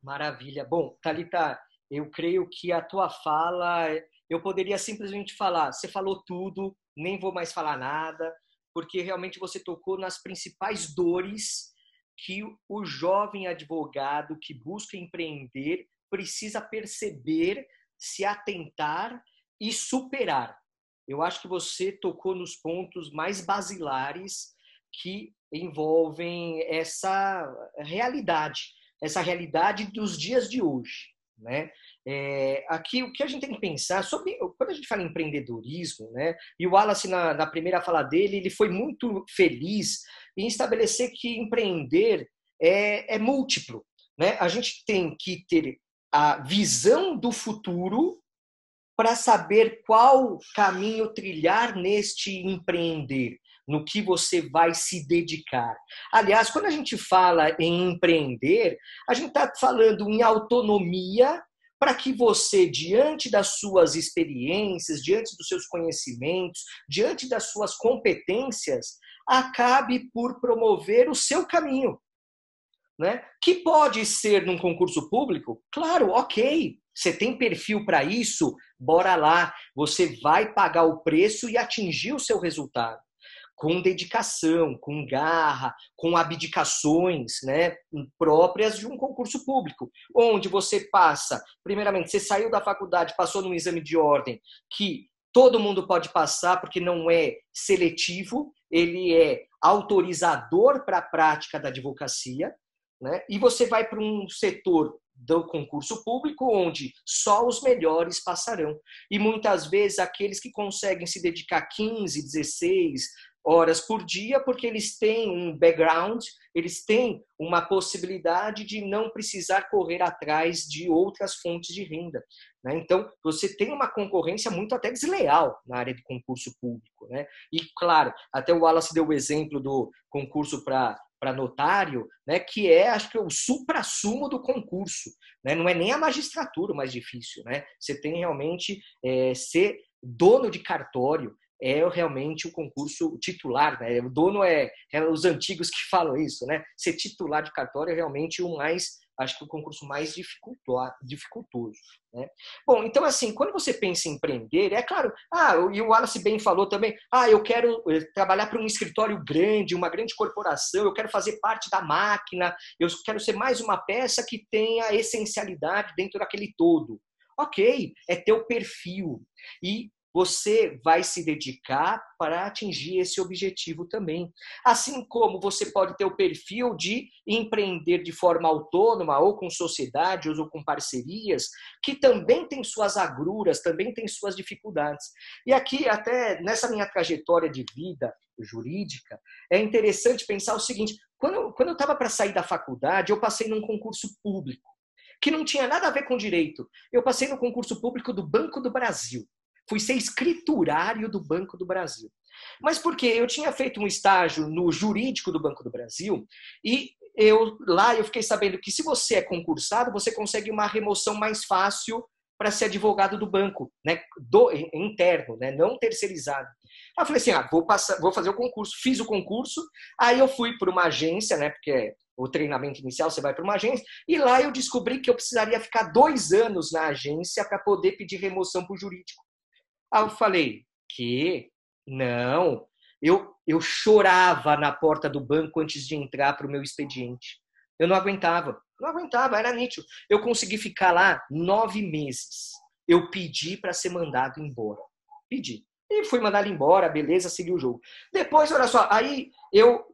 Maravilha. 0.01 0.65
Bom, 0.65 0.97
Thalita, 1.01 1.59
eu 1.91 2.09
creio 2.09 2.47
que 2.49 2.71
a 2.71 2.81
tua 2.81 3.09
fala, 3.09 3.87
eu 4.33 4.41
poderia 4.41 4.77
simplesmente 4.77 5.35
falar, 5.35 5.71
você 5.71 5.87
falou 5.87 6.23
tudo, 6.23 6.75
nem 6.97 7.19
vou 7.19 7.33
mais 7.33 7.53
falar 7.53 7.77
nada, 7.77 8.33
porque 8.73 9.01
realmente 9.01 9.39
você 9.39 9.59
tocou 9.63 9.97
nas 9.97 10.21
principais 10.21 10.93
dores 10.93 11.71
que 12.17 12.41
o 12.69 12.85
jovem 12.85 13.47
advogado 13.47 14.37
que 14.41 14.53
busca 14.53 14.97
empreender 14.97 15.87
precisa 16.09 16.61
perceber, 16.61 17.67
se 17.97 18.23
atentar 18.23 19.23
e 19.59 19.71
superar. 19.71 20.57
Eu 21.07 21.21
acho 21.21 21.41
que 21.41 21.47
você 21.47 21.91
tocou 21.91 22.35
nos 22.35 22.55
pontos 22.55 23.11
mais 23.11 23.45
basilares 23.45 24.55
que 25.01 25.33
envolvem 25.51 26.61
essa 26.67 27.51
realidade, 27.77 28.73
essa 29.01 29.21
realidade 29.21 29.91
dos 29.91 30.17
dias 30.17 30.49
de 30.49 30.61
hoje. 30.61 31.12
Né? 31.43 31.69
É, 32.07 32.65
aqui 32.69 33.03
o 33.03 33.11
que 33.11 33.21
a 33.21 33.27
gente 33.27 33.41
tem 33.41 33.53
que 33.53 33.59
pensar 33.59 34.01
sobre 34.03 34.37
quando 34.57 34.69
a 34.69 34.73
gente 34.73 34.87
fala 34.87 35.01
em 35.01 35.07
empreendedorismo, 35.07 36.09
né? 36.11 36.35
E 36.57 36.65
o 36.65 36.71
Wallace 36.71 37.07
na, 37.09 37.33
na 37.33 37.45
primeira 37.45 37.81
fala 37.81 38.01
dele 38.01 38.37
ele 38.37 38.49
foi 38.49 38.69
muito 38.69 39.25
feliz 39.29 40.03
em 40.37 40.47
estabelecer 40.47 41.11
que 41.11 41.37
empreender 41.37 42.29
é, 42.61 43.15
é 43.15 43.19
múltiplo, 43.19 43.85
né? 44.17 44.37
A 44.39 44.47
gente 44.47 44.85
tem 44.85 45.15
que 45.19 45.45
ter 45.47 45.77
a 46.13 46.37
visão 46.37 47.17
do 47.17 47.31
futuro 47.31 48.21
para 48.95 49.15
saber 49.15 49.81
qual 49.85 50.37
caminho 50.55 51.13
trilhar 51.13 51.75
neste 51.75 52.31
empreender, 52.31 53.37
no 53.67 53.85
que 53.85 54.01
você 54.01 54.41
vai 54.49 54.73
se 54.73 55.07
dedicar. 55.07 55.75
Aliás, 56.11 56.49
quando 56.49 56.65
a 56.65 56.71
gente 56.71 56.97
fala 56.97 57.55
em 57.59 57.91
empreender, 57.91 58.77
a 59.09 59.13
gente 59.13 59.29
está 59.29 59.51
falando 59.59 60.09
em 60.09 60.21
autonomia 60.21 61.41
para 61.79 61.93
que 61.93 62.13
você, 62.13 62.65
diante 62.65 63.29
das 63.29 63.59
suas 63.59 63.95
experiências, 63.95 65.01
diante 65.01 65.35
dos 65.35 65.47
seus 65.47 65.67
conhecimentos, 65.67 66.63
diante 66.87 67.27
das 67.27 67.51
suas 67.51 67.75
competências, 67.75 68.97
acabe 69.27 70.09
por 70.13 70.39
promover 70.39 71.09
o 71.09 71.15
seu 71.15 71.45
caminho. 71.45 71.99
Né? 72.97 73.21
Que 73.41 73.55
pode 73.55 74.05
ser 74.05 74.45
num 74.45 74.57
concurso 74.57 75.09
público? 75.09 75.61
Claro, 75.73 76.11
ok. 76.11 76.77
Você 76.95 77.11
tem 77.11 77.37
perfil 77.37 77.83
para 77.85 78.03
isso? 78.03 78.55
Bora 78.79 79.15
lá. 79.15 79.53
Você 79.75 80.19
vai 80.21 80.53
pagar 80.53 80.83
o 80.83 80.99
preço 81.03 81.49
e 81.49 81.57
atingir 81.57 82.13
o 82.13 82.19
seu 82.19 82.39
resultado. 82.39 83.01
Com 83.55 83.81
dedicação, 83.81 84.77
com 84.77 85.05
garra, 85.05 85.73
com 85.95 86.17
abdicações 86.17 87.37
né, 87.43 87.75
próprias 88.17 88.77
de 88.77 88.87
um 88.87 88.97
concurso 88.97 89.45
público, 89.45 89.91
onde 90.15 90.49
você 90.49 90.81
passa, 90.91 91.43
primeiramente, 91.63 92.09
você 92.09 92.19
saiu 92.19 92.51
da 92.51 92.61
faculdade, 92.61 93.15
passou 93.17 93.41
num 93.41 93.53
exame 93.53 93.81
de 93.81 93.97
ordem 93.97 94.41
que 94.75 95.07
todo 95.31 95.59
mundo 95.59 95.87
pode 95.87 96.09
passar 96.09 96.61
porque 96.61 96.79
não 96.79 97.09
é 97.09 97.37
seletivo, 97.51 98.53
ele 98.69 99.13
é 99.15 99.43
autorizador 99.61 100.83
para 100.85 100.99
a 100.99 101.01
prática 101.01 101.59
da 101.59 101.69
advocacia, 101.69 102.53
né? 103.01 103.23
e 103.29 103.39
você 103.39 103.65
vai 103.65 103.87
para 103.87 103.99
um 103.99 104.27
setor 104.29 104.97
do 105.15 105.45
concurso 105.45 106.03
público, 106.03 106.51
onde 106.51 106.91
só 107.05 107.45
os 107.45 107.61
melhores 107.61 108.21
passarão. 108.23 108.77
E 109.09 109.19
muitas 109.19 109.67
vezes 109.67 109.99
aqueles 109.99 110.39
que 110.39 110.51
conseguem 110.51 111.05
se 111.05 111.21
dedicar 111.21 111.61
15, 111.67 112.21
16 112.21 113.03
horas 113.43 113.81
por 113.81 114.05
dia, 114.05 114.39
porque 114.39 114.65
eles 114.65 114.97
têm 114.97 115.29
um 115.29 115.57
background, 115.57 116.23
eles 116.55 116.85
têm 116.85 117.23
uma 117.37 117.61
possibilidade 117.61 118.63
de 118.63 118.81
não 118.81 119.09
precisar 119.09 119.69
correr 119.69 120.01
atrás 120.01 120.61
de 120.61 120.89
outras 120.89 121.35
fontes 121.35 121.75
de 121.75 121.83
renda. 121.83 122.23
Né? 122.63 122.77
Então, 122.77 123.09
você 123.23 123.53
tem 123.55 123.71
uma 123.71 123.89
concorrência 123.89 124.49
muito 124.49 124.73
até 124.73 124.91
desleal 124.91 125.59
na 125.67 125.77
área 125.77 125.93
de 125.93 126.03
concurso 126.03 126.55
público. 126.61 127.07
Né? 127.09 127.25
E, 127.51 127.59
claro, 127.75 128.13
até 128.31 128.53
o 128.53 128.61
Wallace 128.61 128.93
deu 128.93 129.07
o 129.07 129.13
exemplo 129.13 129.59
do 129.59 129.91
concurso 130.09 130.63
para 130.63 130.97
para 131.23 131.31
notário, 131.31 132.05
né, 132.27 132.37
que 132.37 132.69
é, 132.69 132.89
acho 132.89 133.09
que, 133.09 133.17
o 133.17 133.29
supra-sumo 133.29 134.27
do 134.27 134.41
concurso. 134.41 135.09
Né? 135.41 135.55
Não 135.55 135.69
é 135.69 135.73
nem 135.73 135.93
a 135.93 135.97
magistratura 135.97 136.73
o 136.73 136.75
mais 136.75 136.91
difícil. 136.91 137.41
Né? 137.45 137.63
Você 137.79 138.01
tem 138.01 138.17
realmente 138.17 138.81
é, 139.01 139.33
ser 139.33 139.79
dono 140.03 140.51
de 140.51 140.59
cartório, 140.59 141.33
é 141.63 141.87
realmente 141.87 142.45
o 142.45 142.51
concurso 142.51 143.17
titular, 143.21 143.79
né? 143.79 144.01
O 144.01 144.09
dono 144.09 144.43
é, 144.43 144.69
é, 144.91 145.01
os 145.01 145.23
antigos 145.23 145.69
que 145.69 145.87
falam 145.89 146.17
isso, 146.17 146.45
né? 146.45 146.61
Ser 146.75 146.93
titular 146.93 147.41
de 147.41 147.53
cartório 147.53 147.93
é 147.93 147.95
realmente 147.95 148.43
o 148.43 148.57
mais, 148.57 148.99
acho 149.17 149.37
que 149.37 149.45
o 149.45 149.47
concurso 149.47 149.85
mais 149.87 150.13
dificultoso, 150.13 151.79
né? 152.13 152.27
Bom, 152.67 152.83
então 152.83 153.05
assim, 153.05 153.33
quando 153.33 153.53
você 153.53 153.73
pensa 153.73 154.09
em 154.09 154.15
empreender, 154.15 154.73
é 154.73 154.83
claro, 154.83 155.13
ah, 155.33 155.53
e 155.71 155.81
o 155.81 155.87
Wallace 155.87 156.21
bem 156.21 156.37
falou 156.37 156.67
também, 156.67 156.93
ah, 157.09 157.29
eu 157.29 157.41
quero 157.41 157.81
eh, 157.89 158.01
trabalhar 158.13 158.47
para 158.47 158.59
um 158.59 158.65
escritório 158.65 159.23
grande, 159.25 159.73
uma 159.73 159.87
grande 159.87 160.13
corporação, 160.15 160.83
eu 160.83 160.93
quero 160.93 161.07
fazer 161.07 161.39
parte 161.39 161.69
da 161.69 161.81
máquina, 161.81 162.53
eu 162.77 162.89
quero 163.05 163.21
ser 163.21 163.37
mais 163.37 163.61
uma 163.61 163.77
peça 163.77 164.25
que 164.27 164.45
tenha 164.51 164.93
essencialidade 164.93 165.93
dentro 165.95 166.19
daquele 166.19 166.53
todo. 166.57 166.99
Ok, 167.39 167.93
é 168.07 168.15
teu 168.15 168.45
perfil. 168.45 169.23
E 169.63 169.89
você 170.13 170.79
vai 170.83 171.03
se 171.03 171.25
dedicar 171.25 172.01
para 172.19 172.45
atingir 172.45 172.99
esse 172.99 173.19
objetivo 173.19 173.85
também. 173.87 174.31
Assim 174.63 175.03
como 175.07 175.39
você 175.39 175.71
pode 175.71 175.97
ter 175.97 176.05
o 176.05 176.15
perfil 176.15 176.75
de 176.75 177.09
empreender 177.25 178.03
de 178.03 178.11
forma 178.11 178.47
autônoma, 178.47 179.17
ou 179.19 179.35
com 179.35 179.49
sociedade, 179.49 180.29
ou 180.29 180.49
com 180.49 180.63
parcerias, 180.63 181.47
que 181.83 181.95
também 181.95 182.47
tem 182.47 182.63
suas 182.63 182.95
agruras, 182.95 183.61
também 183.61 183.93
tem 183.93 184.07
suas 184.07 184.35
dificuldades. 184.35 185.07
E 185.47 185.53
aqui, 185.53 185.89
até 185.89 186.41
nessa 186.41 186.69
minha 186.69 186.85
trajetória 186.85 187.49
de 187.49 187.65
vida 187.75 188.13
jurídica, 188.39 189.19
é 189.51 189.59
interessante 189.59 190.25
pensar 190.25 190.53
o 190.53 190.59
seguinte: 190.59 190.95
quando 191.17 191.55
eu 191.59 191.73
estava 191.73 191.95
para 191.95 192.09
sair 192.09 192.33
da 192.33 192.43
faculdade, 192.43 193.11
eu 193.11 193.19
passei 193.19 193.47
num 193.47 193.61
concurso 193.61 194.07
público, 194.21 194.69
que 195.21 195.31
não 195.31 195.45
tinha 195.45 195.67
nada 195.67 195.87
a 195.87 195.91
ver 195.91 196.03
com 196.03 196.17
direito. 196.17 196.69
Eu 196.91 197.01
passei 197.01 197.27
no 197.27 197.37
concurso 197.37 197.81
público 197.81 198.13
do 198.13 198.27
Banco 198.27 198.61
do 198.61 198.71
Brasil. 198.71 199.27
Fui 199.69 199.79
ser 199.79 199.93
escriturário 199.93 201.09
do 201.09 201.19
Banco 201.19 201.57
do 201.57 201.65
Brasil. 201.65 202.09
Mas 202.61 202.79
por 202.79 202.95
quê? 202.95 203.07
Eu 203.07 203.27
tinha 203.27 203.51
feito 203.51 203.79
um 203.79 203.87
estágio 203.87 204.47
no 204.47 204.71
jurídico 204.71 205.31
do 205.31 205.41
Banco 205.41 205.63
do 205.63 205.71
Brasil 205.71 206.27
e 206.63 206.91
eu 207.15 207.57
lá 207.67 207.95
eu 207.95 208.03
fiquei 208.03 208.23
sabendo 208.23 208.57
que 208.57 208.71
se 208.71 208.83
você 208.83 209.15
é 209.15 209.21
concursado, 209.21 209.91
você 209.91 210.11
consegue 210.11 210.49
uma 210.49 210.65
remoção 210.65 211.13
mais 211.15 211.45
fácil 211.45 212.03
para 212.37 212.51
ser 212.51 212.65
advogado 212.65 213.17
do 213.17 213.29
banco, 213.29 213.71
né, 213.85 214.01
do 214.17 214.51
interno, 214.73 215.37
né, 215.37 215.51
não 215.51 215.77
terceirizado. 215.77 216.47
Aí 216.97 217.03
eu 217.03 217.05
falei 217.05 217.21
assim, 217.21 217.31
ah, 217.31 217.47
vou 217.49 217.65
passar, 217.65 218.01
vou 218.01 218.11
fazer 218.11 218.29
o 218.29 218.35
concurso. 218.35 218.73
Fiz 218.81 218.99
o 218.99 219.05
concurso, 219.05 219.61
aí 219.99 220.19
eu 220.19 220.27
fui 220.27 220.57
para 220.57 220.69
uma 220.69 220.83
agência, 220.85 221.37
né, 221.37 221.51
porque 221.51 221.93
o 222.17 222.27
treinamento 222.27 222.81
inicial 222.81 223.09
você 223.09 223.21
vai 223.21 223.33
para 223.33 223.43
uma 223.43 223.53
agência, 223.53 223.85
e 224.07 224.17
lá 224.17 224.41
eu 224.41 224.51
descobri 224.51 224.99
que 224.99 225.09
eu 225.09 225.15
precisaria 225.15 225.59
ficar 225.59 225.91
dois 225.91 226.31
anos 226.33 226.71
na 226.71 226.87
agência 226.87 227.45
para 227.47 227.59
poder 227.59 227.93
pedir 227.93 228.17
remoção 228.17 228.65
para 228.65 228.73
o 228.73 228.77
jurídico. 228.77 229.23
Aí 229.93 230.01
eu 230.01 230.09
falei, 230.09 230.65
que? 230.89 231.51
Não. 231.85 232.65
Eu, 232.99 233.35
eu 233.45 233.61
chorava 233.61 234.57
na 234.57 234.71
porta 234.71 235.07
do 235.07 235.19
banco 235.19 235.59
antes 235.59 235.85
de 235.87 235.95
entrar 235.95 236.33
para 236.33 236.47
o 236.47 236.49
meu 236.49 236.63
expediente. 236.63 237.39
Eu 237.79 237.87
não 237.87 237.95
aguentava. 237.95 238.59
Não 238.79 238.89
aguentava, 238.89 239.37
era 239.37 239.53
nítido. 239.53 239.85
Eu 240.09 240.21
consegui 240.21 240.57
ficar 240.57 240.91
lá 240.91 241.21
nove 241.29 241.81
meses. 241.81 242.53
Eu 242.87 243.11
pedi 243.11 243.55
para 243.55 243.71
ser 243.71 243.89
mandado 243.89 244.39
embora. 244.39 244.81
Pedi. 245.29 245.63
E 245.91 246.03
fui 246.05 246.19
mandado 246.19 246.49
embora, 246.49 246.89
beleza, 246.89 247.29
segui 247.29 247.51
o 247.51 247.59
jogo. 247.59 247.79
Depois, 248.11 248.51
olha 248.51 248.67
só, 248.67 248.87
aí 248.91 249.29
eu 249.51 249.85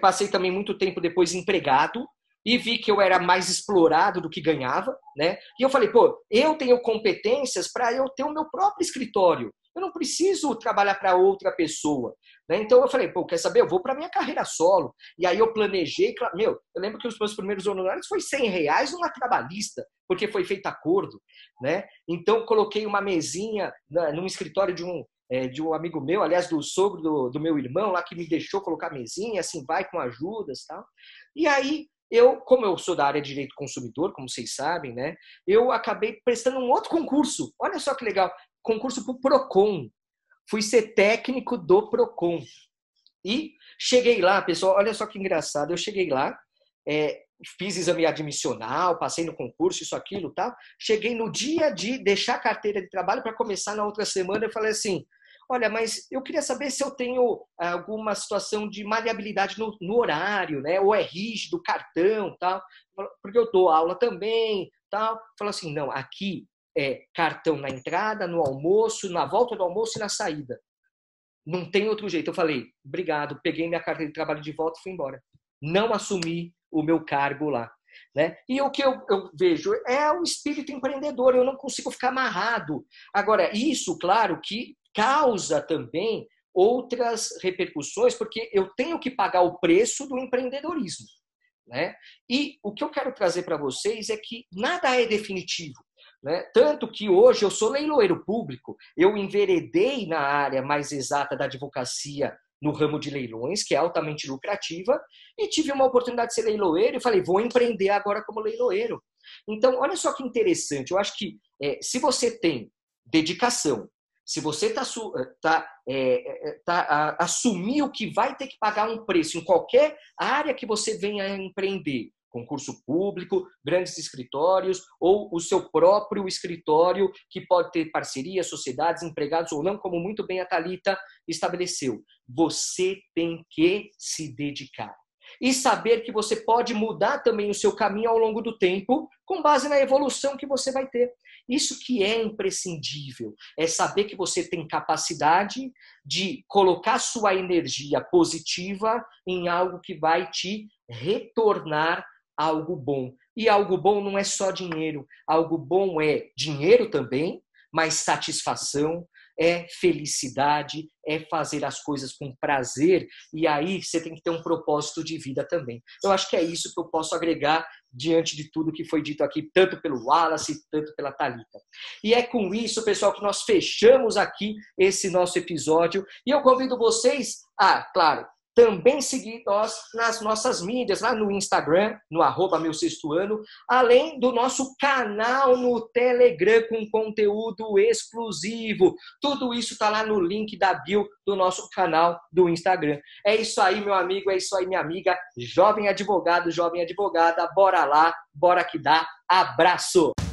passei 0.00 0.28
também 0.28 0.50
muito 0.50 0.76
tempo 0.76 1.00
depois 1.00 1.34
empregado, 1.34 2.06
e 2.46 2.56
vi 2.56 2.78
que 2.78 2.92
eu 2.92 3.00
era 3.00 3.18
mais 3.18 3.50
explorado 3.50 4.20
do 4.20 4.30
que 4.30 4.40
ganhava, 4.40 4.96
né? 5.16 5.36
E 5.58 5.64
eu 5.64 5.68
falei, 5.68 5.90
pô, 5.90 6.16
eu 6.30 6.54
tenho 6.54 6.80
competências 6.80 7.70
para 7.72 7.92
eu 7.92 8.08
ter 8.10 8.22
o 8.22 8.32
meu 8.32 8.48
próprio 8.48 8.84
escritório. 8.84 9.52
Eu 9.74 9.82
não 9.82 9.92
preciso 9.92 10.54
trabalhar 10.54 10.94
para 10.94 11.16
outra 11.16 11.50
pessoa. 11.50 12.14
Né? 12.48 12.58
Então 12.58 12.80
eu 12.80 12.88
falei, 12.88 13.08
pô, 13.08 13.26
quer 13.26 13.36
saber? 13.36 13.60
Eu 13.60 13.68
vou 13.68 13.82
para 13.82 13.96
minha 13.96 14.08
carreira 14.08 14.44
solo. 14.44 14.94
E 15.18 15.26
aí 15.26 15.38
eu 15.38 15.52
planejei, 15.52 16.14
meu, 16.34 16.52
eu 16.74 16.80
lembro 16.80 16.98
que 16.98 17.08
os 17.08 17.18
meus 17.18 17.34
primeiros 17.34 17.66
honorários 17.66 18.06
foi 18.06 18.20
100 18.20 18.48
reais 18.48 18.92
numa 18.92 19.10
trabalhista, 19.10 19.84
porque 20.08 20.28
foi 20.28 20.44
feito 20.44 20.66
acordo, 20.66 21.20
né? 21.60 21.84
Então 22.08 22.46
coloquei 22.46 22.86
uma 22.86 23.02
mesinha 23.02 23.72
num 24.14 24.24
escritório 24.24 24.74
de 24.74 24.84
um 24.84 25.04
é, 25.28 25.48
de 25.48 25.60
um 25.60 25.74
amigo 25.74 26.00
meu, 26.00 26.22
aliás, 26.22 26.48
do 26.48 26.62
sogro 26.62 27.02
do, 27.02 27.28
do 27.30 27.40
meu 27.40 27.58
irmão 27.58 27.90
lá 27.90 28.00
que 28.00 28.14
me 28.14 28.28
deixou 28.28 28.60
colocar 28.60 28.92
mesinha, 28.92 29.40
assim, 29.40 29.64
vai 29.66 29.84
com 29.90 29.98
ajudas 29.98 30.64
tal. 30.64 30.84
E 31.34 31.48
aí 31.48 31.86
eu, 32.10 32.36
como 32.40 32.64
eu 32.64 32.76
sou 32.78 32.94
da 32.94 33.06
área 33.06 33.20
de 33.20 33.28
direito 33.28 33.54
consumidor, 33.56 34.12
como 34.12 34.28
vocês 34.28 34.54
sabem, 34.54 34.94
né, 34.94 35.16
eu 35.46 35.72
acabei 35.72 36.20
prestando 36.24 36.58
um 36.58 36.70
outro 36.70 36.90
concurso. 36.90 37.52
Olha 37.60 37.78
só 37.78 37.94
que 37.94 38.04
legal, 38.04 38.32
concurso 38.62 39.04
para 39.04 39.14
o 39.14 39.20
Procon. 39.20 39.88
Fui 40.48 40.62
ser 40.62 40.94
técnico 40.94 41.56
do 41.58 41.90
Procon. 41.90 42.40
E 43.24 43.54
cheguei 43.78 44.20
lá, 44.20 44.40
pessoal, 44.40 44.76
olha 44.76 44.94
só 44.94 45.06
que 45.06 45.18
engraçado, 45.18 45.72
eu 45.72 45.76
cheguei 45.76 46.08
lá, 46.08 46.38
é, 46.88 47.22
fiz 47.58 47.76
exame 47.76 48.06
admissional, 48.06 48.98
passei 48.98 49.24
no 49.24 49.34
concurso, 49.34 49.82
isso, 49.82 49.96
aquilo, 49.96 50.32
tal. 50.32 50.54
Cheguei 50.80 51.14
no 51.14 51.30
dia 51.30 51.70
de 51.70 51.98
deixar 51.98 52.36
a 52.36 52.40
carteira 52.40 52.80
de 52.80 52.88
trabalho 52.88 53.22
para 53.22 53.34
começar 53.34 53.74
na 53.74 53.84
outra 53.84 54.04
semana, 54.04 54.46
eu 54.46 54.52
falei 54.52 54.70
assim, 54.70 55.04
olha, 55.48 55.68
mas 55.68 56.06
eu 56.10 56.22
queria 56.22 56.42
saber 56.42 56.70
se 56.70 56.82
eu 56.82 56.90
tenho 56.90 57.42
eh, 57.60 57.68
alguma 57.68 58.14
situação 58.14 58.68
de 58.68 58.84
maleabilidade 58.84 59.58
no, 59.58 59.76
no 59.80 59.96
horário, 59.96 60.60
né? 60.60 60.80
Ou 60.80 60.94
é 60.94 61.02
rígido, 61.02 61.62
cartão, 61.62 62.36
tal. 62.38 62.62
Porque 63.22 63.38
eu 63.38 63.50
dou 63.50 63.68
aula 63.68 63.98
também, 63.98 64.70
tal. 64.90 65.20
Falou 65.38 65.50
assim, 65.50 65.72
não, 65.72 65.90
aqui 65.90 66.46
é 66.76 67.04
cartão 67.14 67.56
na 67.56 67.70
entrada, 67.70 68.26
no 68.26 68.40
almoço, 68.40 69.10
na 69.10 69.24
volta 69.24 69.56
do 69.56 69.62
almoço 69.62 69.98
e 69.98 70.00
na 70.00 70.08
saída. 70.08 70.60
Não 71.46 71.70
tem 71.70 71.88
outro 71.88 72.08
jeito. 72.08 72.30
Eu 72.30 72.34
falei, 72.34 72.66
obrigado, 72.84 73.40
peguei 73.42 73.68
minha 73.68 73.82
carteira 73.82 74.10
de 74.10 74.14
trabalho 74.14 74.42
de 74.42 74.52
volta 74.52 74.78
e 74.78 74.82
fui 74.82 74.92
embora. 74.92 75.22
Não 75.62 75.92
assumi 75.94 76.52
o 76.70 76.82
meu 76.82 77.04
cargo 77.04 77.48
lá. 77.48 77.72
Né? 78.14 78.36
E 78.48 78.60
o 78.60 78.70
que 78.70 78.82
eu, 78.82 79.02
eu, 79.08 79.30
vejo 79.38 79.72
é 79.86 80.10
o 80.12 80.22
espírito 80.22 80.70
empreendedor, 80.70 81.34
eu 81.34 81.44
não 81.44 81.56
consigo 81.56 81.90
ficar 81.90 82.08
amarrado. 82.08 82.84
Agora, 83.14 83.56
isso, 83.56 83.98
claro, 83.98 84.38
que 84.42 84.76
causa 84.96 85.60
também 85.60 86.26
outras 86.54 87.28
repercussões, 87.42 88.14
porque 88.14 88.48
eu 88.50 88.70
tenho 88.74 88.98
que 88.98 89.10
pagar 89.10 89.42
o 89.42 89.58
preço 89.58 90.08
do 90.08 90.18
empreendedorismo. 90.18 91.06
Né? 91.68 91.94
E 92.30 92.58
o 92.62 92.72
que 92.72 92.82
eu 92.82 92.88
quero 92.88 93.12
trazer 93.12 93.42
para 93.42 93.58
vocês 93.58 94.08
é 94.08 94.16
que 94.16 94.46
nada 94.50 94.98
é 94.98 95.04
definitivo. 95.04 95.84
Né? 96.22 96.42
Tanto 96.54 96.90
que 96.90 97.10
hoje 97.10 97.44
eu 97.44 97.50
sou 97.50 97.68
leiloeiro 97.68 98.24
público, 98.24 98.74
eu 98.96 99.18
enveredei 99.18 100.06
na 100.06 100.20
área 100.20 100.62
mais 100.62 100.92
exata 100.92 101.36
da 101.36 101.44
advocacia 101.44 102.34
no 102.62 102.72
ramo 102.72 102.98
de 102.98 103.10
leilões, 103.10 103.62
que 103.62 103.74
é 103.74 103.78
altamente 103.78 104.26
lucrativa, 104.26 104.98
e 105.38 105.46
tive 105.48 105.72
uma 105.72 105.84
oportunidade 105.84 106.28
de 106.28 106.36
ser 106.36 106.42
leiloeiro 106.46 106.96
e 106.96 107.02
falei, 107.02 107.22
vou 107.22 107.38
empreender 107.38 107.90
agora 107.90 108.24
como 108.24 108.40
leiloeiro. 108.40 109.02
Então, 109.46 109.78
olha 109.78 109.94
só 109.94 110.14
que 110.14 110.22
interessante, 110.22 110.92
eu 110.92 110.98
acho 110.98 111.18
que 111.18 111.38
é, 111.60 111.78
se 111.82 111.98
você 111.98 112.38
tem 112.38 112.72
dedicação, 113.04 113.88
se 114.26 114.40
você 114.40 114.74
tá, 114.74 114.82
tá, 115.40 115.70
é, 115.88 116.60
tá 116.64 116.80
a, 116.80 117.24
assumiu 117.24 117.90
que 117.90 118.12
vai 118.12 118.36
ter 118.36 118.48
que 118.48 118.58
pagar 118.58 118.90
um 118.90 119.06
preço 119.06 119.38
em 119.38 119.44
qualquer 119.44 119.96
área 120.18 120.52
que 120.52 120.66
você 120.66 120.98
venha 120.98 121.24
a 121.24 121.36
empreender, 121.36 122.10
concurso 122.28 122.82
público, 122.84 123.46
grandes 123.64 123.96
escritórios 123.96 124.82
ou 125.00 125.30
o 125.32 125.40
seu 125.40 125.70
próprio 125.70 126.26
escritório 126.26 127.10
que 127.30 127.40
pode 127.46 127.70
ter 127.70 127.90
parcerias, 127.92 128.48
sociedades, 128.48 129.04
empregados 129.04 129.52
ou 129.52 129.62
não, 129.62 129.78
como 129.78 130.00
muito 130.00 130.26
bem 130.26 130.40
a 130.40 130.46
Talita 130.46 130.98
estabeleceu. 131.28 132.02
Você 132.28 132.98
tem 133.14 133.44
que 133.48 133.90
se 133.96 134.34
dedicar 134.34 134.94
e 135.40 135.52
saber 135.52 136.00
que 136.00 136.12
você 136.12 136.36
pode 136.36 136.72
mudar 136.74 137.18
também 137.18 137.50
o 137.50 137.54
seu 137.54 137.74
caminho 137.74 138.10
ao 138.10 138.18
longo 138.18 138.40
do 138.40 138.56
tempo 138.56 139.08
com 139.24 139.42
base 139.42 139.68
na 139.68 139.78
evolução 139.78 140.36
que 140.36 140.46
você 140.46 140.70
vai 140.70 140.86
ter. 140.88 141.12
Isso 141.48 141.78
que 141.80 142.02
é 142.02 142.22
imprescindível, 142.22 143.34
é 143.58 143.66
saber 143.66 144.04
que 144.04 144.16
você 144.16 144.48
tem 144.48 144.66
capacidade 144.66 145.72
de 146.04 146.44
colocar 146.48 146.98
sua 146.98 147.34
energia 147.34 148.00
positiva 148.00 149.04
em 149.26 149.48
algo 149.48 149.80
que 149.80 149.94
vai 149.94 150.30
te 150.30 150.66
retornar 150.88 152.04
algo 152.36 152.76
bom. 152.76 153.14
E 153.36 153.48
algo 153.48 153.78
bom 153.78 154.02
não 154.02 154.18
é 154.18 154.24
só 154.24 154.50
dinheiro, 154.50 155.06
algo 155.26 155.56
bom 155.56 156.00
é 156.00 156.28
dinheiro 156.36 156.90
também, 156.90 157.42
mas 157.72 157.94
satisfação, 157.94 159.06
é 159.38 159.66
felicidade, 159.80 160.88
é 161.06 161.20
fazer 161.20 161.64
as 161.64 161.82
coisas 161.82 162.12
com 162.12 162.34
prazer, 162.40 163.06
e 163.32 163.46
aí 163.46 163.82
você 163.82 164.00
tem 164.02 164.14
que 164.14 164.22
ter 164.22 164.30
um 164.30 164.42
propósito 164.42 165.04
de 165.04 165.18
vida 165.18 165.46
também. 165.46 165.82
Eu 166.02 166.10
acho 166.10 166.28
que 166.28 166.36
é 166.36 166.42
isso 166.42 166.72
que 166.72 166.80
eu 166.80 166.88
posso 166.88 167.14
agregar 167.14 167.66
diante 167.92 168.36
de 168.36 168.50
tudo 168.50 168.72
que 168.72 168.84
foi 168.84 169.02
dito 169.02 169.22
aqui, 169.22 169.48
tanto 169.54 169.80
pelo 169.80 170.04
Wallace, 170.04 170.60
tanto 170.70 170.94
pela 170.94 171.12
Talita. 171.12 171.58
E 172.02 172.12
é 172.12 172.22
com 172.22 172.54
isso, 172.54 172.84
pessoal, 172.84 173.14
que 173.14 173.22
nós 173.22 173.42
fechamos 173.42 174.16
aqui 174.16 174.54
esse 174.78 175.10
nosso 175.10 175.38
episódio, 175.38 176.04
e 176.26 176.30
eu 176.30 176.42
convido 176.42 176.76
vocês 176.76 177.36
a, 177.58 177.82
claro, 177.92 178.26
também 178.56 179.02
seguir 179.02 179.42
nós 179.44 179.76
nas 179.94 180.22
nossas 180.22 180.62
mídias, 180.62 181.02
lá 181.02 181.14
no 181.14 181.30
Instagram, 181.30 181.94
no 182.10 182.22
arroba 182.22 182.58
meu 182.58 182.72
sexto 182.72 183.12
ano, 183.12 183.42
além 183.68 184.18
do 184.18 184.32
nosso 184.32 184.74
canal 184.80 185.58
no 185.58 185.86
Telegram 185.90 186.66
com 186.70 186.88
conteúdo 186.90 187.78
exclusivo. 187.78 188.94
Tudo 189.20 189.52
isso 189.52 189.74
está 189.74 189.90
lá 189.90 190.06
no 190.06 190.18
link 190.18 190.58
da 190.58 190.72
bio 190.72 191.06
do 191.26 191.36
nosso 191.36 191.68
canal 191.68 192.18
do 192.32 192.48
Instagram. 192.48 192.98
É 193.26 193.36
isso 193.36 193.60
aí, 193.60 193.78
meu 193.84 193.92
amigo, 193.92 194.30
é 194.30 194.38
isso 194.38 194.56
aí, 194.56 194.66
minha 194.66 194.80
amiga, 194.80 195.14
jovem 195.36 195.88
advogado, 195.88 196.50
jovem 196.50 196.80
advogada, 196.80 197.46
bora 197.54 197.84
lá, 197.84 198.14
bora 198.34 198.64
que 198.64 198.78
dá. 198.78 199.06
Abraço! 199.28 200.25